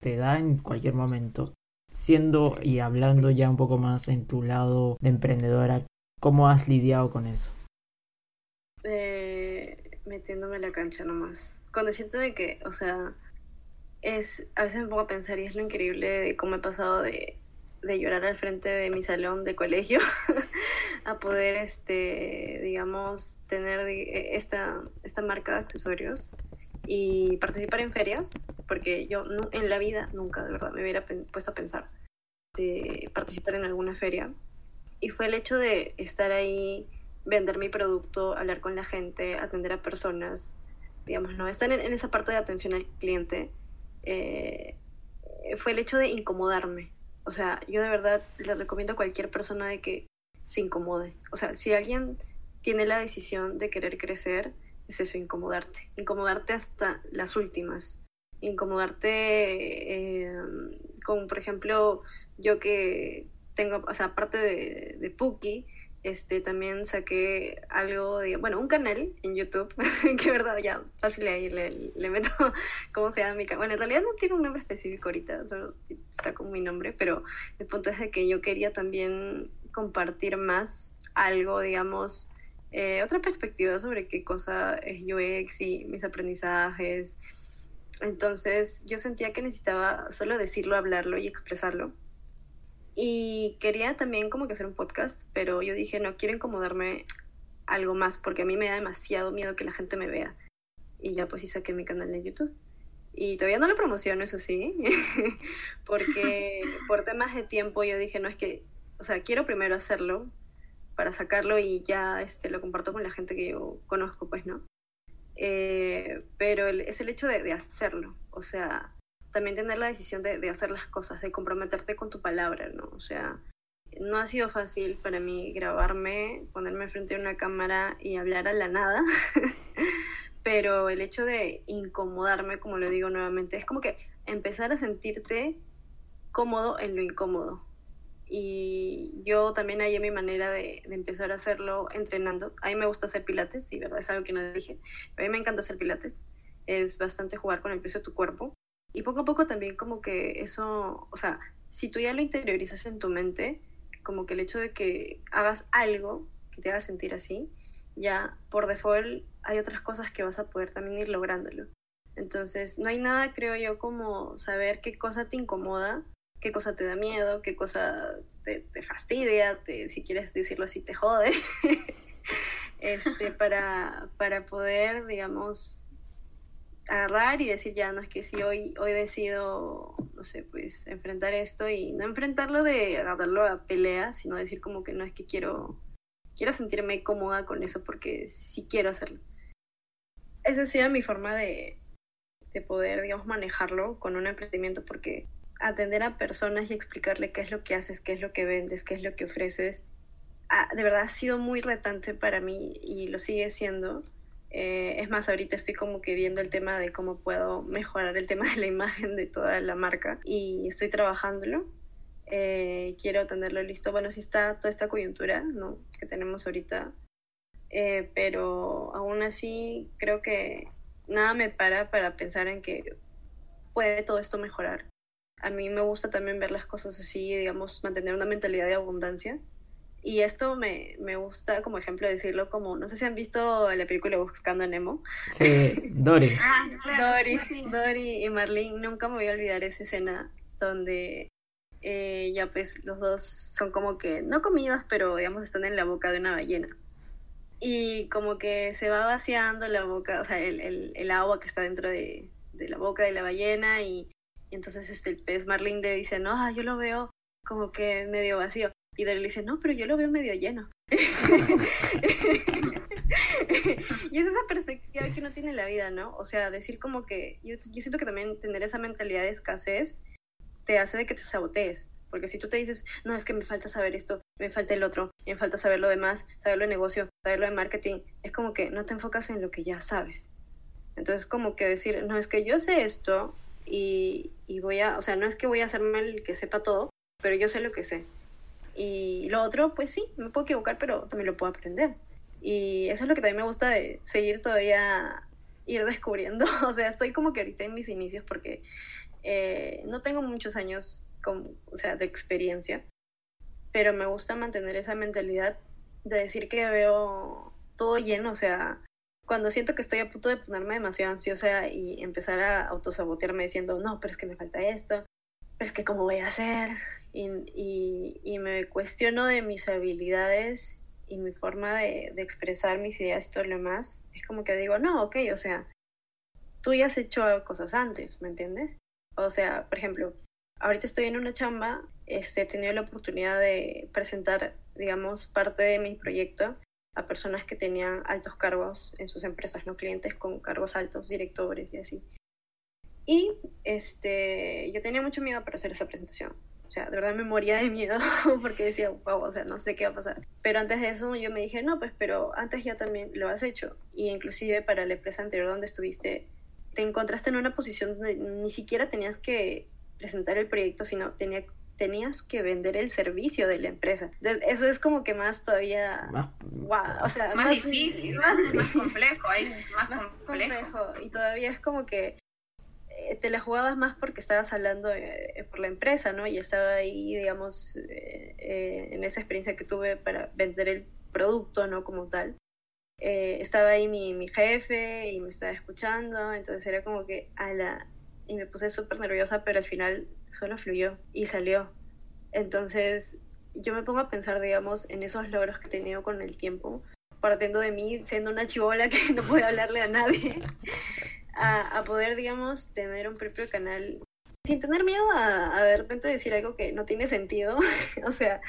[0.00, 1.52] Te da en cualquier momento.
[1.92, 5.82] Siendo y hablando ya un poco más en tu lado de emprendedora,
[6.20, 7.50] ¿cómo has lidiado con eso?
[8.84, 11.58] Eh, metiéndome en la cancha nomás.
[11.72, 13.14] Con decirte de que, o sea,
[14.02, 17.02] es, a veces me pongo a pensar y es lo increíble de cómo he pasado
[17.02, 17.38] de
[17.82, 20.00] de llorar al frente de mi salón de colegio
[21.04, 26.34] a poder, este, digamos, tener esta, esta marca de accesorios
[26.86, 31.50] y participar en ferias, porque yo en la vida nunca, de verdad, me hubiera puesto
[31.50, 31.88] a pensar
[32.54, 34.32] de participar en alguna feria.
[35.00, 36.86] Y fue el hecho de estar ahí,
[37.24, 40.56] vender mi producto, hablar con la gente, atender a personas,
[41.06, 41.48] digamos, ¿no?
[41.48, 43.50] Estar en, esa parte de atención al cliente.
[44.04, 44.76] Eh,
[45.56, 46.90] fue el hecho de incomodarme,
[47.24, 50.06] o sea, yo de verdad les recomiendo a cualquier persona de que
[50.46, 51.14] se incomode.
[51.30, 52.18] O sea, si alguien
[52.62, 54.52] tiene la decisión de querer crecer,
[54.88, 55.90] es eso, incomodarte.
[55.96, 58.04] Incomodarte hasta las últimas.
[58.40, 60.32] Incomodarte eh,
[61.04, 62.02] con, por ejemplo,
[62.38, 65.66] yo que tengo, o sea, aparte de Puki,
[66.02, 69.72] este, también saqué algo de, bueno, un canal en YouTube,
[70.18, 72.30] que verdad, ya fácil ahí le, meto
[72.92, 73.58] cómo se llama mi canal.
[73.58, 75.74] Bueno, en realidad no tiene un nombre específico ahorita, solo
[76.10, 77.22] está con mi nombre, pero
[77.58, 82.28] el punto es de que yo quería también compartir más algo, digamos,
[82.72, 87.18] eh, otra perspectiva sobre qué cosa es UX y mis aprendizajes.
[88.00, 91.92] Entonces yo sentía que necesitaba solo decirlo, hablarlo y expresarlo
[92.94, 97.06] y quería también como que hacer un podcast, pero yo dije, no, quiero incomodarme
[97.66, 100.36] algo más, porque a mí me da demasiado miedo que la gente me vea.
[100.98, 102.54] Y ya pues sí saqué mi canal de YouTube.
[103.14, 104.74] Y todavía no lo promociono, eso sí,
[105.86, 108.62] porque por temas de tiempo yo dije, no es que,
[108.98, 110.30] o sea, quiero primero hacerlo
[110.94, 114.62] para sacarlo y ya este, lo comparto con la gente que yo conozco, pues, ¿no?
[115.36, 118.94] Eh, pero es el hecho de, de hacerlo, o sea,
[119.32, 122.84] también tener la decisión de, de, hacer las cosas, de comprometerte con tu palabra, ¿no?
[122.92, 123.40] O sea,
[124.00, 128.52] no ha sido fácil para mí grabarme, ponerme frente a una cámara y hablar a
[128.52, 129.02] la nada,
[130.42, 135.58] pero el hecho de incomodarme, como lo digo nuevamente, es como que empezar a sentirte
[136.30, 137.64] cómodo en lo incómodo.
[138.26, 142.54] y yo también hay mi manera de, empezar a hacerlo entrenando.
[142.62, 144.78] A mí me gusta hacer pilates, y verdad es algo que no dije,
[145.18, 146.28] a mí me encanta hacer pilates.
[146.66, 148.54] Es bastante jugar con el peso de tu cuerpo.
[148.92, 151.40] Y poco a poco también como que eso, o sea,
[151.70, 153.60] si tú ya lo interiorizas en tu mente,
[154.02, 157.48] como que el hecho de que hagas algo que te haga sentir así,
[157.96, 161.66] ya por default hay otras cosas que vas a poder también ir lográndolo.
[162.14, 166.04] Entonces, no hay nada, creo yo, como saber qué cosa te incomoda
[166.42, 171.30] qué cosa te da miedo, qué cosa te, fastidia, si quieres decirlo así, te jode,
[172.80, 175.86] este, para, para poder, digamos,
[176.88, 181.32] agarrar y decir, ya, no es que si hoy, hoy decido, no sé, pues enfrentar
[181.34, 185.24] esto y no enfrentarlo de agarrarlo a pelea, sino decir como que no es que
[185.24, 185.80] quiero,
[186.36, 189.20] quiero sentirme cómoda con eso porque sí quiero hacerlo.
[190.44, 191.78] Esa ha sido mi forma de,
[192.52, 195.28] de poder, digamos, manejarlo con un emprendimiento porque
[195.60, 198.84] atender a personas y explicarle qué es lo que haces, qué es lo que vendes,
[198.84, 199.86] qué es lo que ofreces,
[200.74, 204.02] de verdad ha sido muy retante para mí y lo sigue siendo.
[204.52, 208.26] Eh, es más, ahorita estoy como que viendo el tema de cómo puedo mejorar el
[208.26, 211.66] tema de la imagen de toda la marca y estoy trabajándolo.
[212.26, 213.92] Eh, quiero tenerlo listo.
[213.92, 215.78] Bueno, sí está toda esta coyuntura ¿no?
[215.98, 216.92] que tenemos ahorita,
[217.70, 220.68] eh, pero aún así creo que
[221.08, 222.96] nada me para para pensar en que
[223.74, 224.92] puede todo esto mejorar
[225.42, 229.38] a mí me gusta también ver las cosas así, digamos, mantener una mentalidad de abundancia.
[230.02, 233.86] Y esto me, me gusta como ejemplo decirlo como, no sé si han visto la
[233.86, 235.02] película Buscando a Nemo.
[235.30, 236.36] Sí, Dory.
[236.40, 237.38] ah, Dory,
[237.70, 241.28] Dory y Marlene, nunca me voy a olvidar esa escena donde
[241.82, 245.84] eh, ya pues los dos son como que, no comidos, pero digamos están en la
[245.84, 246.76] boca de una ballena.
[247.60, 251.46] Y como que se va vaciando la boca, o sea, el, el, el agua que
[251.46, 254.10] está dentro de, de la boca de la ballena y
[254.52, 257.10] y entonces este, el pez Marlin le dice, no, yo lo veo
[257.46, 258.70] como que medio vacío.
[258.96, 260.68] Y Daryl dice, no, pero yo lo veo medio lleno.
[264.10, 266.14] y es esa perspectiva que uno tiene en la vida, ¿no?
[266.16, 270.02] O sea, decir como que, yo, siento que también tener esa mentalidad de escasez
[270.66, 271.90] te hace de que te sabotees.
[272.10, 274.82] Porque si tú te dices, no, es que me falta saber esto, me falta el
[274.82, 278.70] otro, me falta saber lo demás, saberlo de negocio, saberlo de marketing, es como que
[278.70, 280.28] no te enfocas en lo que ya sabes.
[280.96, 283.34] Entonces, como que decir, no, es que yo sé esto,
[283.64, 284.30] y,
[284.60, 286.90] voy a, o sea, no es que voy a hacerme el que sepa todo,
[287.22, 288.04] pero yo sé lo que sé.
[288.74, 291.94] Y lo otro, pues sí, me puedo equivocar, pero también lo puedo aprender.
[292.40, 295.22] Y eso es lo que también me gusta de seguir todavía,
[295.66, 296.46] ir descubriendo.
[296.66, 298.62] O sea, estoy como que ahorita en mis inicios porque
[299.22, 302.84] eh, no tengo muchos años con, o sea, de experiencia,
[303.72, 305.56] pero me gusta mantener esa mentalidad
[306.04, 308.80] de decir que veo todo lleno, o sea,
[309.26, 313.78] cuando siento que estoy a punto de ponerme demasiado ansiosa y empezar a autosabotearme diciendo,
[313.78, 315.04] no, pero es que me falta esto,
[315.58, 316.70] es que cómo voy a hacer,
[317.12, 323.28] y, y, me cuestiono de mis habilidades y mi forma de, de expresar mis ideas
[323.28, 325.68] y todo lo demás, es como que digo, no, ok, o sea,
[326.62, 328.78] tú ya has hecho cosas antes, ¿me entiendes?
[329.16, 330.14] O sea, por ejemplo,
[330.60, 335.78] ahorita estoy en una chamba, este, he tenido la oportunidad de presentar, digamos, parte de
[335.78, 336.56] mi proyecto
[336.94, 341.72] a personas que tenían altos cargos en sus empresas, no clientes con cargos altos, directores
[341.72, 342.02] y así.
[343.06, 343.32] Y
[343.64, 346.34] este, yo tenía mucho miedo para hacer esa presentación.
[346.72, 347.98] O sea, de verdad me moría de miedo
[348.40, 350.26] porque decía, wow, o sea, no sé qué va a pasar.
[350.40, 353.42] Pero antes de eso yo me dije, no, pues, pero antes ya también lo has
[353.42, 353.76] hecho.
[353.94, 356.26] Y inclusive para la empresa anterior donde estuviste,
[356.74, 359.66] te encontraste en una posición donde ni siquiera tenías que
[359.98, 361.44] presentar el proyecto, sino tenía,
[361.76, 364.10] tenías que vender el servicio de la empresa.
[364.22, 366.08] Eso es como que más todavía...
[366.10, 368.38] Más, o sea, más, difícil, más,
[368.72, 369.28] complejo,
[369.76, 369.90] más,
[370.24, 370.94] complejo.
[371.02, 372.16] Y todavía es como que
[373.20, 376.26] te la jugabas más porque estabas hablando eh, por la empresa, ¿no?
[376.26, 381.84] Y estaba ahí, digamos, eh, en esa experiencia que tuve para vender el producto, ¿no?
[381.84, 382.36] Como tal.
[382.98, 387.86] estaba ahí mi, mi jefe y me estaba escuchando, entonces era como que a la...
[388.26, 391.70] Y me puse súper nerviosa, pero al final solo fluyó y salió.
[392.32, 393.18] Entonces,
[393.54, 396.82] yo me pongo a pensar, digamos, en esos logros que he tenido con el tiempo,
[397.20, 400.38] partiendo de mí, siendo una chivola que no puede hablarle a nadie,
[401.34, 404.00] a, poder, digamos, tener un propio canal
[404.44, 407.58] sin tener miedo a, de repente decir algo que no tiene sentido,
[408.06, 408.40] o sea,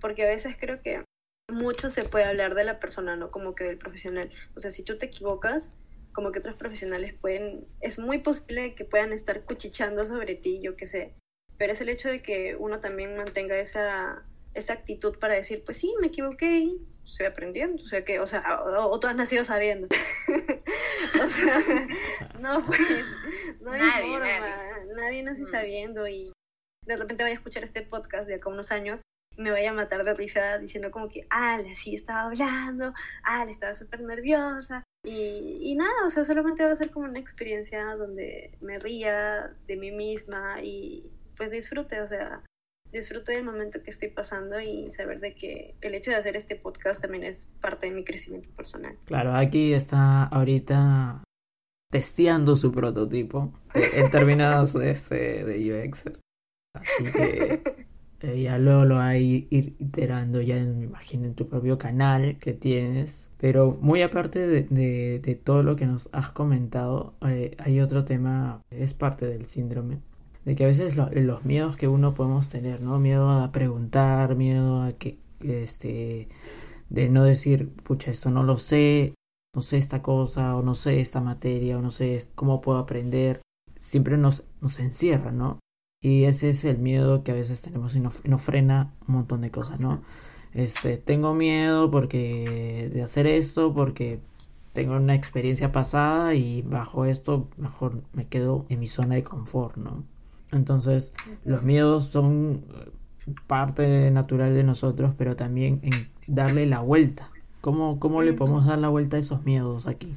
[0.00, 1.02] porque a veces creo que
[1.50, 4.30] mucho se puede hablar de la persona, no como que del profesional.
[4.54, 5.74] O sea, si tú te equivocas,
[6.12, 10.76] como que otros profesionales pueden, es muy posible que puedan estar cuchichando sobre ti, yo
[10.76, 11.14] qué sé.
[11.56, 14.22] Pero es el hecho de que uno también mantenga esa,
[14.54, 16.76] esa actitud para decir, pues sí, me equivoqué
[17.08, 19.88] estoy aprendiendo, o sea que, o sea, o, tú has nacido sabiendo.
[21.24, 21.58] o sea,
[22.40, 22.80] no, pues,
[23.60, 25.22] no hay nadie, forma, nadie.
[25.22, 25.46] nace mm.
[25.46, 26.32] sabiendo y
[26.86, 29.02] de repente vaya a escuchar este podcast de acá unos años
[29.36, 32.92] me vaya a matar de risa diciendo como que, ah, sí estaba hablando,
[33.22, 34.82] ah, le estaba súper nerviosa.
[35.04, 39.54] Y, y nada, o sea, solamente va a ser como una experiencia donde me ría
[39.68, 42.42] de mí misma y pues disfrute, o sea,
[42.92, 46.56] disfrute del momento que estoy pasando y saber de que el hecho de hacer este
[46.56, 48.96] podcast también es parte de mi crecimiento personal.
[49.04, 51.22] Claro, aquí está ahorita
[51.90, 56.04] testeando su prototipo en términos este, de UX.
[56.74, 57.62] Así que
[58.20, 62.36] eh, ya luego lo va a ir iterando ya, me imagino, en tu propio canal
[62.38, 63.30] que tienes.
[63.38, 68.62] Pero muy aparte de, de, todo lo que nos has comentado, eh, hay otro tema,
[68.70, 70.00] es parte del síndrome,
[70.48, 72.98] de que a veces los miedos que uno podemos tener, ¿no?
[72.98, 76.26] Miedo a preguntar, miedo a que, este,
[76.88, 79.12] de no decir, pucha, esto no lo sé,
[79.54, 83.42] no sé esta cosa, o no sé esta materia, o no sé cómo puedo aprender,
[83.78, 85.58] siempre nos, nos encierra, ¿no?
[86.02, 89.50] Y ese es el miedo que a veces tenemos y nos, frena un montón de
[89.50, 90.02] cosas, ¿no?
[90.54, 94.20] Este, tengo miedo porque de hacer esto, porque
[94.72, 99.76] tengo una experiencia pasada y bajo esto mejor me quedo en mi zona de confort,
[99.76, 100.04] ¿no?
[100.52, 101.12] Entonces,
[101.44, 102.64] los miedos son
[103.46, 107.30] parte natural de nosotros, pero también en darle la vuelta.
[107.60, 110.14] ¿Cómo, cómo le podemos dar la vuelta a esos miedos aquí?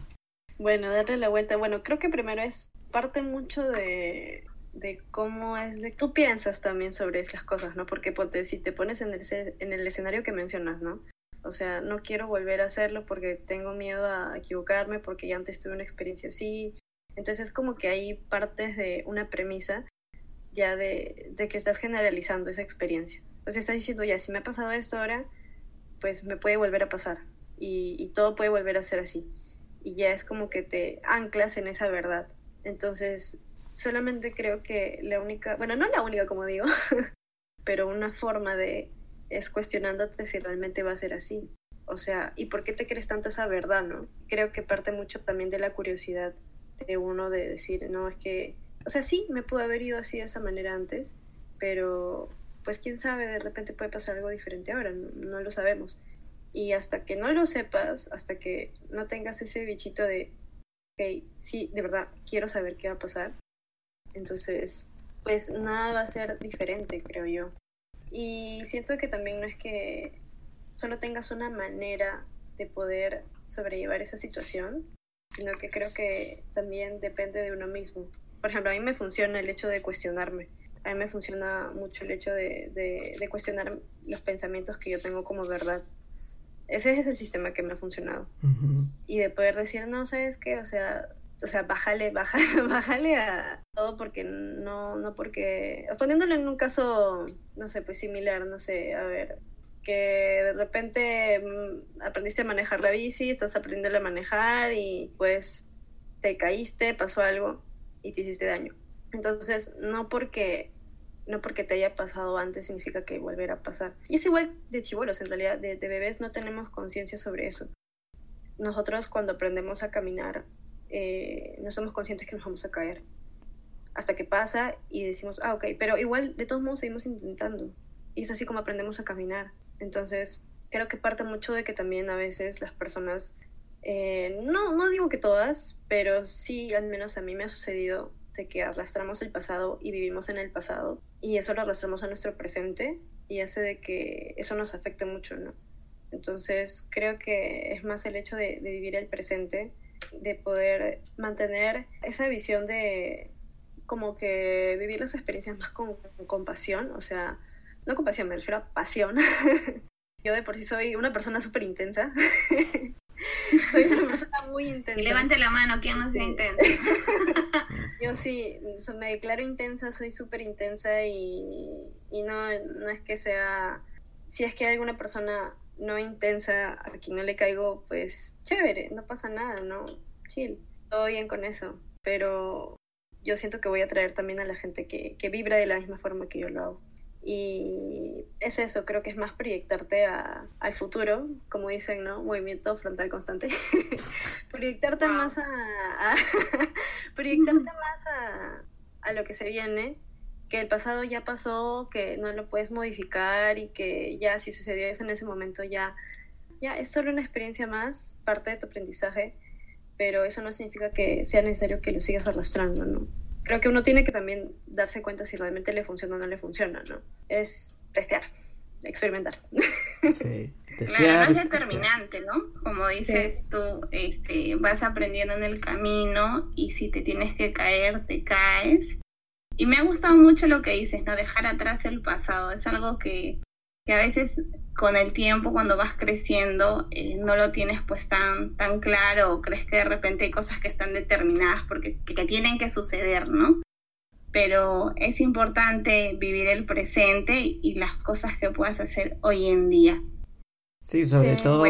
[0.57, 1.57] Bueno, darle la vuelta.
[1.57, 6.93] Bueno, creo que primero es parte mucho de, de cómo es de tú piensas también
[6.93, 7.85] sobre las cosas, ¿no?
[7.85, 8.13] Porque
[8.45, 9.21] si te pones en el,
[9.59, 11.01] en el escenario que mencionas, ¿no?
[11.43, 15.61] O sea, no quiero volver a hacerlo porque tengo miedo a equivocarme, porque ya antes
[15.61, 16.75] tuve una experiencia así.
[17.15, 19.85] Entonces es como que hay partes de una premisa
[20.53, 23.21] ya de, de que estás generalizando esa experiencia.
[23.47, 25.25] O sea, estás diciendo, ya, si me ha pasado esto ahora,
[25.99, 27.19] pues me puede volver a pasar.
[27.57, 29.31] Y, y todo puede volver a ser así.
[29.83, 32.27] Y ya es como que te anclas en esa verdad.
[32.63, 36.65] Entonces, solamente creo que la única, bueno, no la única como digo,
[37.63, 38.89] pero una forma de
[39.29, 41.49] es cuestionándote si realmente va a ser así.
[41.85, 44.07] O sea, ¿y por qué te crees tanto esa verdad, no?
[44.27, 46.33] Creo que parte mucho también de la curiosidad
[46.85, 50.17] de uno de decir, no, es que, o sea, sí, me pudo haber ido así
[50.17, 51.15] de esa manera antes,
[51.59, 52.29] pero
[52.63, 55.99] pues quién sabe, de repente puede pasar algo diferente ahora, no, lo sabemos.
[56.53, 60.31] Y hasta que no lo sepas, hasta que no tengas ese bichito de,
[60.99, 63.33] ok, sí, de verdad, quiero saber qué va a pasar,
[64.13, 64.85] entonces,
[65.23, 67.51] pues nada va a ser diferente, creo yo.
[68.11, 70.19] Y siento que también no es que
[70.75, 72.25] solo tengas una manera
[72.57, 74.85] de poder sobrellevar esa situación,
[75.35, 78.07] sino que creo que también depende de uno mismo.
[78.41, 80.49] Por ejemplo, a mí me funciona el hecho de cuestionarme.
[80.83, 83.77] A mí me funciona mucho el hecho de, de, cuestionar
[84.07, 85.83] los pensamientos que yo tengo como verdad.
[86.67, 88.27] Ese es el sistema que me ha funcionado.
[89.05, 90.57] Y de poder decir, no, ¿sabes qué?
[90.57, 91.07] O sea,
[91.43, 97.25] o sea, bájale, bájale, bájale a todo porque no, no porque, poniéndolo en un caso,
[97.55, 99.37] no sé, pues similar, no sé, a ver,
[99.83, 105.67] que de repente mm, aprendiste a manejar la bici, estás aprendiendo a manejar y pues
[106.21, 107.63] te caíste, pasó algo
[108.01, 108.75] y te hiciste daño.
[109.13, 110.71] Entonces, no porque
[111.27, 113.93] no porque te haya pasado antes significa que volverá a pasar.
[114.07, 117.69] Y es igual de chivolos, en realidad, de, de bebés no tenemos conciencia sobre eso.
[118.57, 120.45] Nosotros cuando aprendemos a caminar
[120.91, 123.01] eh, no somos conscientes que nos vamos a caer.
[123.93, 127.71] Hasta que pasa y decimos, ah, ok, pero igual de todos modos seguimos intentando.
[128.13, 129.51] Y es así como aprendemos a caminar.
[129.79, 133.35] Entonces, creo que parte mucho de que también a veces las personas,
[133.83, 138.11] eh, no, no digo que todas, pero sí, al menos a mí me ha sucedido
[138.35, 142.07] de que arrastramos el pasado y vivimos en el pasado y eso lo arrastramos a
[142.07, 145.53] nuestro presente y hace de que eso nos afecte mucho, ¿no?
[146.11, 149.71] Entonces creo que es más el hecho de, vivir el presente
[150.11, 153.31] de poder mantener esa visión de
[153.85, 155.95] como que vivir las experiencias más con,
[156.27, 157.37] compasión, o sea,
[157.85, 159.17] no compasión, me refiero a pasión.
[160.23, 162.13] Yo de por sí soy una persona súper intensa.
[163.71, 164.99] soy una persona muy intensa.
[164.99, 166.63] Y levante la mano, ¿quién no es intensa?
[168.01, 168.59] Yo sí,
[168.97, 171.69] me declaro intensa, soy súper intensa y,
[172.09, 172.49] y no,
[172.79, 173.81] no es que sea,
[174.27, 178.89] si es que hay alguna persona no intensa, a quien no le caigo, pues chévere,
[178.91, 179.85] no pasa nada, ¿no?
[180.27, 180.59] Chill,
[180.89, 181.79] todo bien con eso.
[182.03, 182.75] Pero
[183.23, 185.79] yo siento que voy a traer también a la gente que, que vibra de la
[185.79, 186.81] misma forma que yo lo hago.
[187.23, 192.23] Y es eso, creo que es más proyectarte a, al futuro, como dicen, ¿no?
[192.23, 193.49] Movimiento frontal constante.
[194.51, 195.43] proyectarte más a,
[197.15, 198.63] proyectarte más a,
[199.01, 199.97] a lo que se viene
[200.51, 204.85] que el pasado ya pasó, que no lo puedes modificar y que ya si sucedió
[204.87, 205.95] eso en ese momento ya,
[206.61, 209.33] ya es solo una experiencia más, parte de tu aprendizaje,
[209.97, 213.07] pero eso no significa que sea necesario que lo sigas arrastrando, ¿no?
[213.43, 216.37] Creo que uno tiene que también darse cuenta si realmente le funciona o no le
[216.37, 217.01] funciona, ¿no?
[217.29, 218.23] Es testear.
[218.83, 219.39] experimentar.
[220.11, 220.53] Sí.
[220.77, 222.53] Claro, no es determinante, ¿no?
[222.63, 228.05] Como dices tú, este, vas aprendiendo en el camino y si te tienes que caer,
[228.07, 228.99] te caes.
[229.57, 231.15] Y me ha gustado mucho lo que dices, ¿no?
[231.15, 232.51] Dejar atrás el pasado.
[232.51, 233.41] Es algo que,
[233.85, 234.41] que a veces
[234.81, 239.41] con el tiempo, cuando vas creciendo, eh, no lo tienes pues tan, tan claro o
[239.41, 243.61] crees que de repente hay cosas que están determinadas porque que tienen que suceder, ¿no?
[244.31, 250.01] Pero es importante vivir el presente y las cosas que puedas hacer hoy en día.
[250.83, 251.63] Sí, sobre todo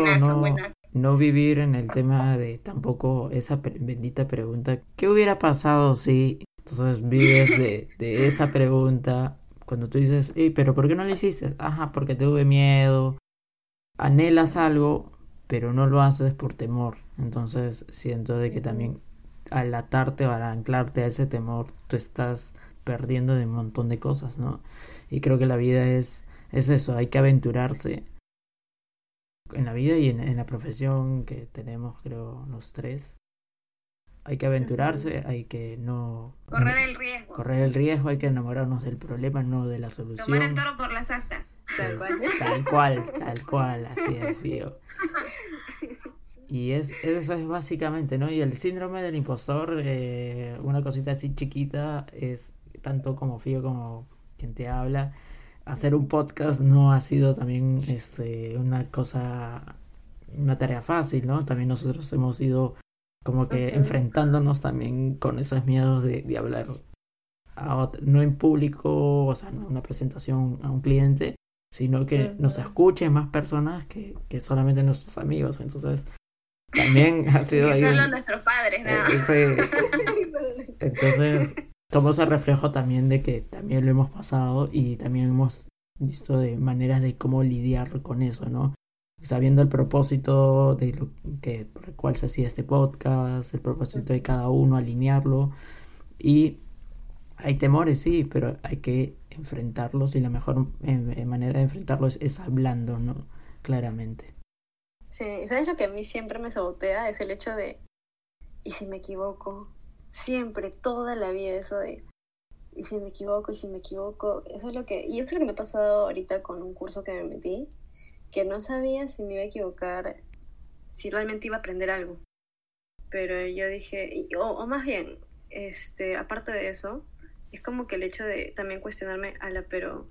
[0.94, 6.46] no, vivir en el tema de tampoco esa bendita pregunta, ¿qué hubiera pasado si?
[6.60, 9.41] Entonces vives de, de esa pregunta
[9.72, 11.56] cuando tú dices, pero ¿por qué no lo hiciste?
[11.58, 13.18] Ajá, porque tuve miedo.
[13.98, 15.14] Anhelas algo,
[15.48, 16.98] pero no lo haces por temor.
[17.18, 19.00] Entonces siento de que también
[19.50, 22.54] al atarte o al anclarte a ese temor, tú estás
[22.84, 24.60] perdiendo de un montón de cosas, ¿no?
[25.10, 28.04] Y creo que la vida es, es eso, hay que aventurarse
[29.54, 33.16] en la vida y en la profesión que tenemos, creo, los tres
[34.24, 36.36] hay que aventurarse, hay que no...
[36.46, 37.34] Correr el riesgo.
[37.34, 40.26] Correr el riesgo, hay que enamorarnos del problema, no de la solución.
[40.26, 41.44] Tomar el toro por las astas.
[41.78, 42.22] Tal cual.
[42.40, 44.78] Tal cual, tal cual, así es, Fío.
[46.48, 48.30] Y es, eso es básicamente, ¿no?
[48.30, 52.52] Y el síndrome del impostor, eh, una cosita así chiquita, es
[52.82, 54.06] tanto como Fío como
[54.38, 55.14] quien te habla.
[55.64, 59.78] Hacer un podcast no ha sido también este, una cosa,
[60.38, 61.46] una tarea fácil, ¿no?
[61.46, 62.76] También nosotros hemos ido
[63.24, 66.68] como que enfrentándonos también con esos miedos de, de hablar
[68.02, 71.36] no en público, o sea, no una presentación a un cliente,
[71.72, 75.60] sino que nos escuchen más personas que, que solamente nuestros amigos.
[75.60, 76.08] Entonces,
[76.72, 77.82] también ha sido ahí.
[77.82, 79.34] Solo nuestros padres, ¿no?
[79.34, 79.58] Eh,
[80.80, 81.56] entonces,
[81.92, 85.68] como ese reflejo también de que también lo hemos pasado y también hemos
[86.00, 88.74] visto de maneras de cómo lidiar con eso, ¿no?
[89.24, 91.10] Sabiendo el propósito de lo
[91.42, 95.52] que, por el cual se hacía este podcast, el propósito de cada uno, alinearlo.
[96.18, 96.58] Y
[97.38, 102.18] hay temores, sí, pero hay que enfrentarlos y la mejor eh, eh, manera de enfrentarlos
[102.22, 103.28] es hablando, ¿no?
[103.62, 104.34] Claramente.
[105.08, 107.10] Sí, ¿sabes lo que a mí siempre me sabotea?
[107.10, 107.80] Es el hecho de,
[108.64, 109.68] ¿y si me equivoco?
[110.10, 112.04] Siempre, toda la vida eso de,
[112.76, 113.52] ¿y si me equivoco?
[113.52, 114.44] ¿y si me equivoco?
[114.48, 116.74] Eso es lo que, y eso es lo que me ha pasado ahorita con un
[116.74, 117.68] curso que me metí
[118.32, 120.16] que no sabía si me iba a equivocar,
[120.88, 122.20] si realmente iba a aprender algo.
[123.10, 125.18] Pero yo dije, o, más bien,
[125.50, 127.06] este, aparte de eso,
[127.52, 130.08] es como que el hecho de también cuestionarme, ala, pero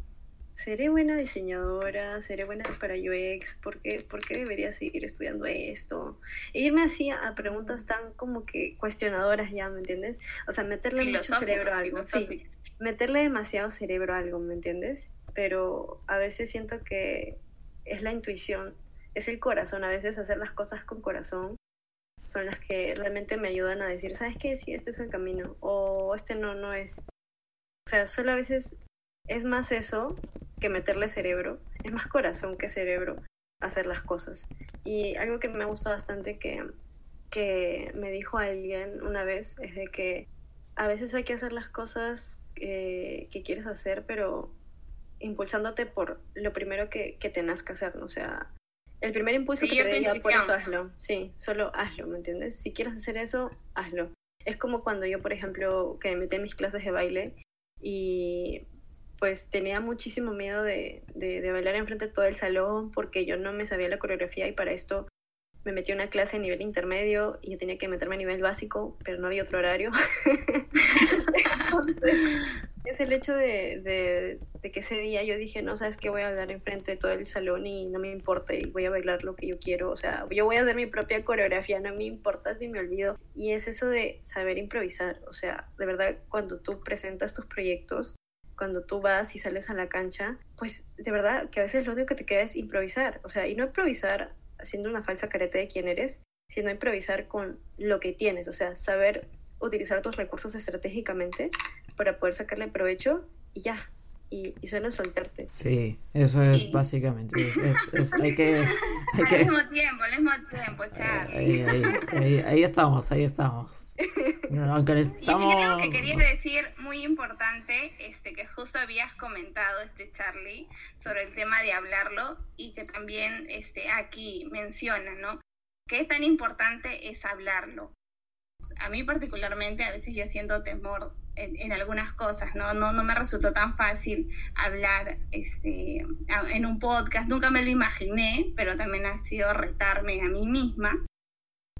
[0.52, 2.20] ¿seré buena diseñadora?
[2.20, 3.56] ¿Seré buena para UX?
[3.62, 6.20] ¿Por qué, ¿Por qué debería seguir estudiando esto?
[6.52, 10.18] Y irme así a preguntas tan como que cuestionadoras ya, ¿me entiendes?
[10.46, 12.04] O sea, meterle mucho cerebro a algo.
[12.04, 12.46] Sí,
[12.78, 15.10] meterle demasiado cerebro a algo, ¿me entiendes?
[15.34, 17.38] Pero a veces siento que
[17.84, 18.74] es la intuición,
[19.14, 19.84] es el corazón.
[19.84, 21.56] A veces hacer las cosas con corazón
[22.26, 24.56] son las que realmente me ayudan a decir, ¿sabes qué?
[24.56, 27.00] Sí, este es el camino o este no, no es.
[27.00, 28.78] O sea, solo a veces
[29.26, 30.14] es más eso
[30.60, 33.16] que meterle cerebro, es más corazón que cerebro
[33.60, 34.48] hacer las cosas.
[34.84, 36.64] Y algo que me gusta bastante que,
[37.30, 40.28] que me dijo alguien una vez es de que
[40.76, 44.52] a veces hay que hacer las cosas eh, que quieres hacer, pero
[45.20, 48.06] impulsándote por lo primero que, que tengas que hacer, ¿no?
[48.06, 48.50] O sea,
[49.00, 50.90] el primer impulso que te dé, por eso hazlo.
[50.96, 52.56] Sí, solo hazlo, ¿me entiendes?
[52.56, 54.10] Si quieres hacer eso, hazlo.
[54.44, 57.34] Es como cuando yo, por ejemplo, que me metí en mis clases de baile
[57.80, 58.66] y
[59.18, 63.36] pues tenía muchísimo miedo de, de, de bailar enfrente de todo el salón porque yo
[63.36, 65.08] no me sabía la coreografía y para esto
[65.64, 68.40] me metí a una clase a nivel intermedio y yo tenía que meterme a nivel
[68.40, 69.90] básico, pero no había otro horario.
[72.84, 76.28] es el hecho de, de, que ese día yo dije, no, sabes que voy a
[76.28, 79.36] hablar enfrente de todo el salón y no me importa y voy a bailar lo
[79.36, 79.90] que yo quiero.
[79.90, 83.16] O sea, yo voy a hacer mi propia coreografía, no me importa si me olvido.
[83.34, 85.20] Y es eso de saber improvisar.
[85.28, 88.16] O sea, de verdad, cuando tú presentas tus proyectos,
[88.56, 91.92] cuando tú vas y sales a la cancha, pues de verdad que a veces lo
[91.92, 93.20] único que te queda es improvisar.
[93.24, 97.58] O sea, y no improvisar haciendo una falsa careta de quién eres, sino improvisar con
[97.78, 99.28] lo que tienes, o sea, saber
[99.60, 101.50] utilizar tus recursos estratégicamente
[101.96, 103.90] para poder sacarle provecho y ya,
[104.30, 105.48] y, y solo soltarte.
[105.50, 107.34] Sí, eso es básicamente.
[107.92, 108.64] Es, hay que,
[109.14, 111.64] hay al mismo tiempo, al mismo tiempo, Charlie.
[112.12, 113.94] Ahí, ahí, estamos, ahí estamos.
[114.68, 115.52] aunque estamos...
[115.52, 121.24] Y creo que querías decir muy importante, este, que justo habías comentado, este Charlie, sobre
[121.24, 125.40] el tema de hablarlo y que también este, aquí menciona, ¿no?
[125.88, 127.92] Qué tan importante es hablarlo.
[128.78, 132.74] A mí particularmente, a veces yo siento temor en, algunas cosas, ¿no?
[132.74, 132.92] ¿no?
[132.92, 136.04] No me resultó tan fácil hablar este,
[136.52, 141.06] en un podcast, nunca me lo imaginé, pero también ha sido retarme a mí misma.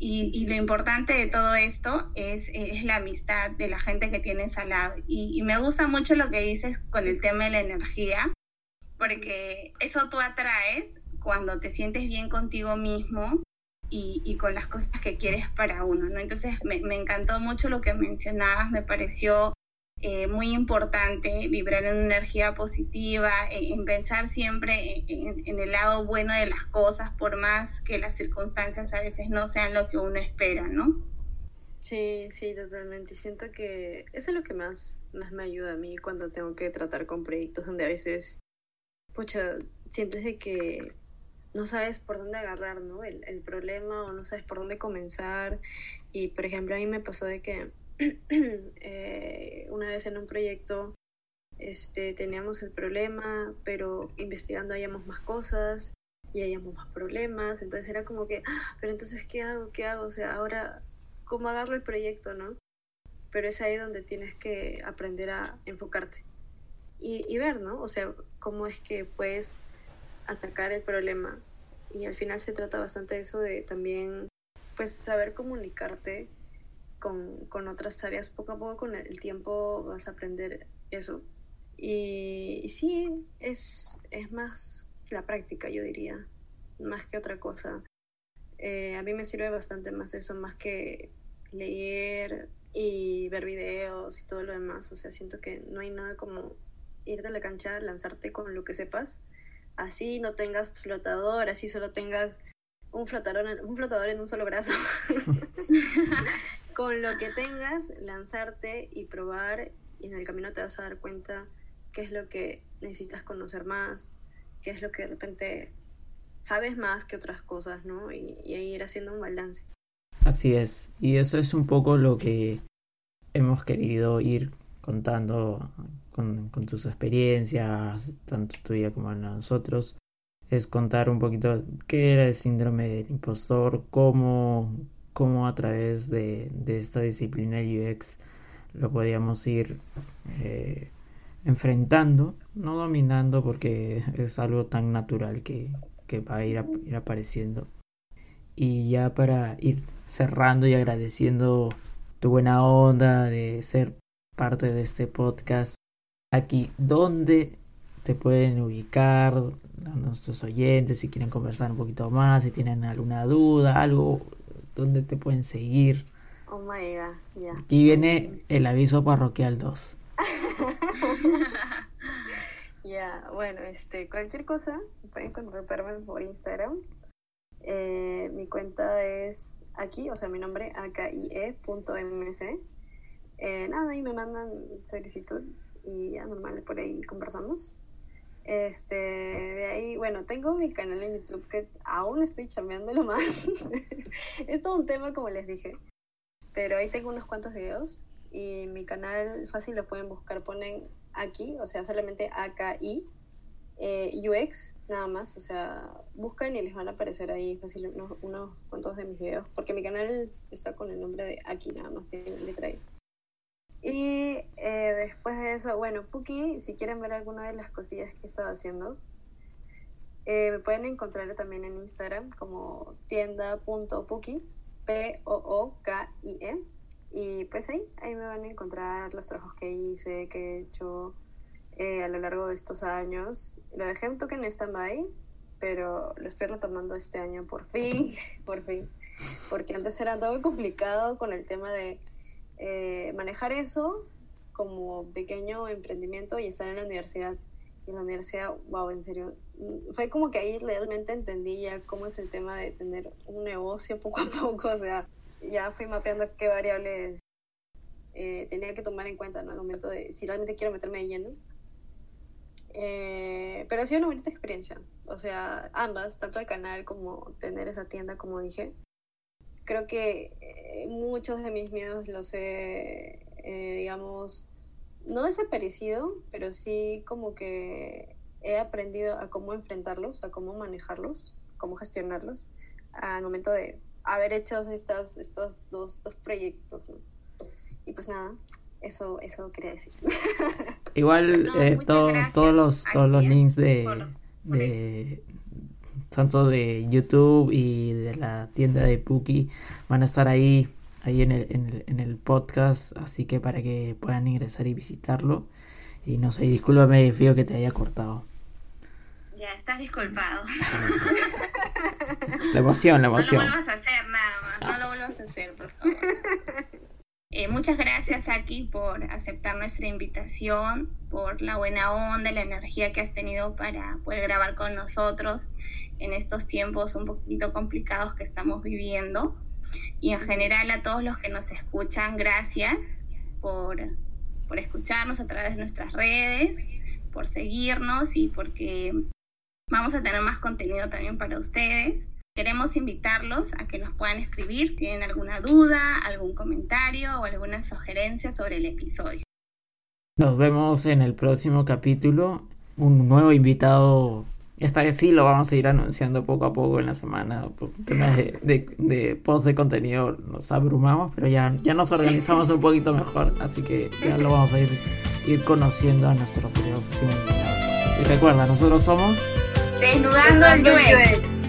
[0.02, 4.56] Y, lo importante de todo esto es, es, la amistad de la gente que tienes
[4.56, 4.94] al lado.
[5.06, 8.32] Y me gusta mucho lo que dices con el tema de la energía,
[8.96, 13.42] porque eso tú atraes cuando te sientes bien contigo mismo
[13.90, 16.20] y, y, con las cosas que quieres para uno, ¿no?
[16.20, 19.52] Entonces me, encantó mucho lo que mencionabas, me pareció
[20.00, 26.32] eh, muy importante vibrar en una energía positiva, en, pensar siempre en, el lado bueno
[26.32, 30.20] de las cosas, por más que las circunstancias a veces no sean lo que uno
[30.20, 31.04] espera, ¿no?
[31.80, 33.14] Sí, sí, totalmente.
[33.14, 36.70] Siento que eso es lo que más, más me ayuda a mí cuando tengo que
[36.70, 38.38] tratar con proyectos donde a veces,
[39.14, 39.56] pucha,
[39.88, 40.92] sientes que
[41.52, 43.02] no sabes por dónde agarrar, ¿no?
[43.04, 45.58] El, el, problema o no sabes por dónde comenzar.
[46.12, 47.70] Y, por ejemplo, a mí me pasó de que
[48.00, 50.94] eh, una vez en un proyecto
[51.58, 55.92] este, teníamos el problema, pero investigando hallamos más cosas
[56.32, 57.62] y hallamos más problemas.
[57.62, 59.70] Entonces era como que, ah, pero entonces, ¿qué hago?
[59.72, 60.04] ¿Qué hago?
[60.04, 60.82] O sea, ahora,
[61.24, 62.56] ¿cómo agarro el proyecto, no?
[63.30, 66.24] Pero es ahí donde tienes que aprender a enfocarte
[66.98, 67.80] y, y ver, ¿no?
[67.80, 69.62] O sea, cómo es que puedes
[70.30, 71.38] atacar el problema.
[71.92, 74.28] Y al final se trata bastante de eso de también,
[74.76, 76.28] pues, saber comunicarte
[77.00, 78.30] con, con otras áreas.
[78.30, 81.22] Poco a poco con el tiempo vas a aprender eso.
[81.76, 86.26] Y, sí, es, es más la práctica, yo diría,
[86.78, 87.82] más que otra cosa.
[88.58, 91.10] Eh, a mí me sirve bastante más eso, más que
[91.50, 94.92] leer y ver videos y todo lo demás.
[94.92, 96.54] O sea, siento que no hay nada como
[97.04, 99.24] ir de la cancha, lanzarte con lo que sepas
[99.80, 102.38] así no tengas flotador, así solo tengas
[102.92, 104.72] un flotador en, un flotador en un solo brazo.
[106.74, 110.98] Con lo que tengas, lanzarte y probar y en el camino te vas a dar
[110.98, 111.46] cuenta
[111.92, 114.10] qué es lo que necesitas conocer más,
[114.62, 115.72] qué es lo que de repente
[116.42, 118.12] sabes más que otras cosas, ¿no?
[118.12, 119.64] Y, y ir haciendo un balance.
[120.24, 122.60] Así es, y eso es un poco lo que
[123.34, 124.50] hemos querido ir
[124.80, 125.70] contando
[126.50, 129.96] con, tus experiencias, tanto tuya como en nosotros,
[130.50, 134.74] es contar un poquito qué era el síndrome del impostor, cómo,
[135.12, 138.18] cómo a través de, de esta disciplina UX
[138.74, 139.78] lo podíamos ir
[140.40, 140.90] eh,
[141.44, 145.70] enfrentando, no dominando porque es algo tan natural que,
[146.06, 147.66] que va a ir, a ir apareciendo.
[148.56, 151.70] Y ya para ir cerrando y agradeciendo
[152.18, 153.94] tu buena onda de ser
[154.36, 155.74] parte de este podcast.
[156.32, 157.58] Aquí, ¿dónde
[158.04, 163.24] te pueden ubicar a nuestros oyentes si quieren conversar un poquito más, si tienen alguna
[163.24, 164.20] duda, algo,
[164.76, 166.06] ¿dónde te pueden seguir?
[166.46, 167.58] Oh my god, ya.
[167.58, 169.96] Aquí viene el aviso parroquial 2.
[172.84, 174.80] Ya, bueno, este, cualquier cosa,
[175.12, 176.78] pueden contactarme por Instagram.
[177.60, 182.58] Eh, mi cuenta es aquí, o sea, mi nombre, akie.mc.
[183.38, 184.50] Eh, nada, y me mandan
[184.84, 185.42] solicitud
[185.84, 187.76] y ya normal por ahí conversamos.
[188.44, 193.20] Este, de ahí, bueno, tengo mi canal en YouTube que aún estoy chambeándolo más.
[194.46, 195.76] es todo un tema, como les dije.
[196.52, 201.56] Pero ahí tengo unos cuantos videos y mi canal fácil lo pueden buscar, ponen aquí,
[201.60, 203.04] o sea, solamente AKI,
[203.78, 208.18] eh, UX, nada más, o sea, buscan y les van a aparecer ahí fácil unos,
[208.20, 211.90] unos cuantos de mis videos, porque mi canal está con el nombre de Aki, nada
[211.90, 212.78] más, la letra I.
[213.82, 218.20] Y eh, después de eso, bueno, Puki, si quieren ver alguna de las cosillas que
[218.24, 218.98] he estado haciendo,
[220.26, 224.42] eh, me pueden encontrar también en Instagram como tienda.puki,
[224.84, 226.58] P-O-O-K-I-E.
[227.12, 231.14] Y pues ahí, ahí me van a encontrar los trabajos que hice, que he hecho
[231.76, 233.60] eh, a lo largo de estos años.
[233.74, 235.06] Lo dejé un toque en stand-by,
[235.58, 238.14] pero lo estoy retomando este año por fin,
[238.44, 238.88] por fin.
[239.48, 241.98] Porque antes era todo complicado con el tema de
[242.60, 244.06] eh, manejar eso
[244.52, 247.34] como pequeño emprendimiento y estar en la universidad.
[247.86, 251.80] Y en la universidad, wow, en serio, mm, fue como que ahí realmente entendí ya
[251.80, 255.08] cómo es el tema de tener un negocio poco a poco, o sea,
[255.40, 257.18] ya fui mapeando qué variables
[258.12, 259.52] eh, tenía que tomar en cuenta ¿no?
[259.52, 261.28] al momento de si realmente quiero meterme de lleno.
[262.74, 267.66] Eh, pero ha sido una bonita experiencia, o sea, ambas, tanto el canal como tener
[267.66, 268.74] esa tienda, como dije,
[269.64, 274.48] creo que eh, muchos de mis miedos los he, eh, digamos,
[275.06, 281.76] no desaparecido, pero sí como que he aprendido a cómo enfrentarlos, a cómo manejarlos, cómo
[281.76, 282.50] gestionarlos
[282.92, 286.88] al momento de haber hecho estas, estos dos, dos proyectos.
[286.88, 286.96] ¿no?
[287.86, 288.34] Y pues nada,
[288.80, 289.92] Eso, eso quería decir.
[290.94, 294.06] Igual eh, todos los todos los links de,
[294.44, 295.22] de
[296.10, 299.48] tanto de YouTube y de la tienda de Puki
[299.88, 300.68] van a estar ahí
[301.02, 304.74] ahí en el, en el, en el podcast, así que para que puedan ingresar y
[304.74, 305.46] visitarlo.
[306.04, 308.24] Y no sé, discúlpame, fío que te haya cortado.
[309.36, 310.44] Ya, estás disculpado.
[312.52, 313.46] la emoción, la emoción.
[313.50, 315.96] No lo vuelvas a hacer nada más, no lo vuelvas a hacer, por favor.
[317.32, 323.00] Eh, muchas gracias, Aki, por aceptar nuestra invitación, por la buena onda, la energía que
[323.00, 325.46] has tenido para poder grabar con nosotros
[326.00, 329.36] en estos tiempos un poquito complicados que estamos viviendo.
[330.00, 332.78] Y en general a todos los que nos escuchan, gracias
[333.40, 333.78] por,
[334.48, 336.66] por escucharnos a través de nuestras redes,
[337.12, 338.92] por seguirnos y porque
[339.70, 342.08] vamos a tener más contenido también para ustedes.
[342.34, 347.62] Queremos invitarlos a que nos puedan escribir si tienen alguna duda, algún comentario o alguna
[347.62, 349.24] sugerencia sobre el episodio.
[350.16, 352.42] Nos vemos en el próximo capítulo.
[352.76, 354.26] Un nuevo invitado
[354.60, 357.48] esta vez sí lo vamos a ir anunciando poco a poco en la semana.
[357.58, 362.60] Por temas de, de, post de contenido nos abrumamos, pero ya, ya nos organizamos un
[362.60, 363.34] poquito mejor.
[363.40, 364.68] Así que ya lo vamos a ir,
[365.26, 368.00] ir conociendo a nuestro próximo invitado.
[368.00, 369.18] Y recuerda, nosotros somos
[369.80, 371.39] Desnudando el UX.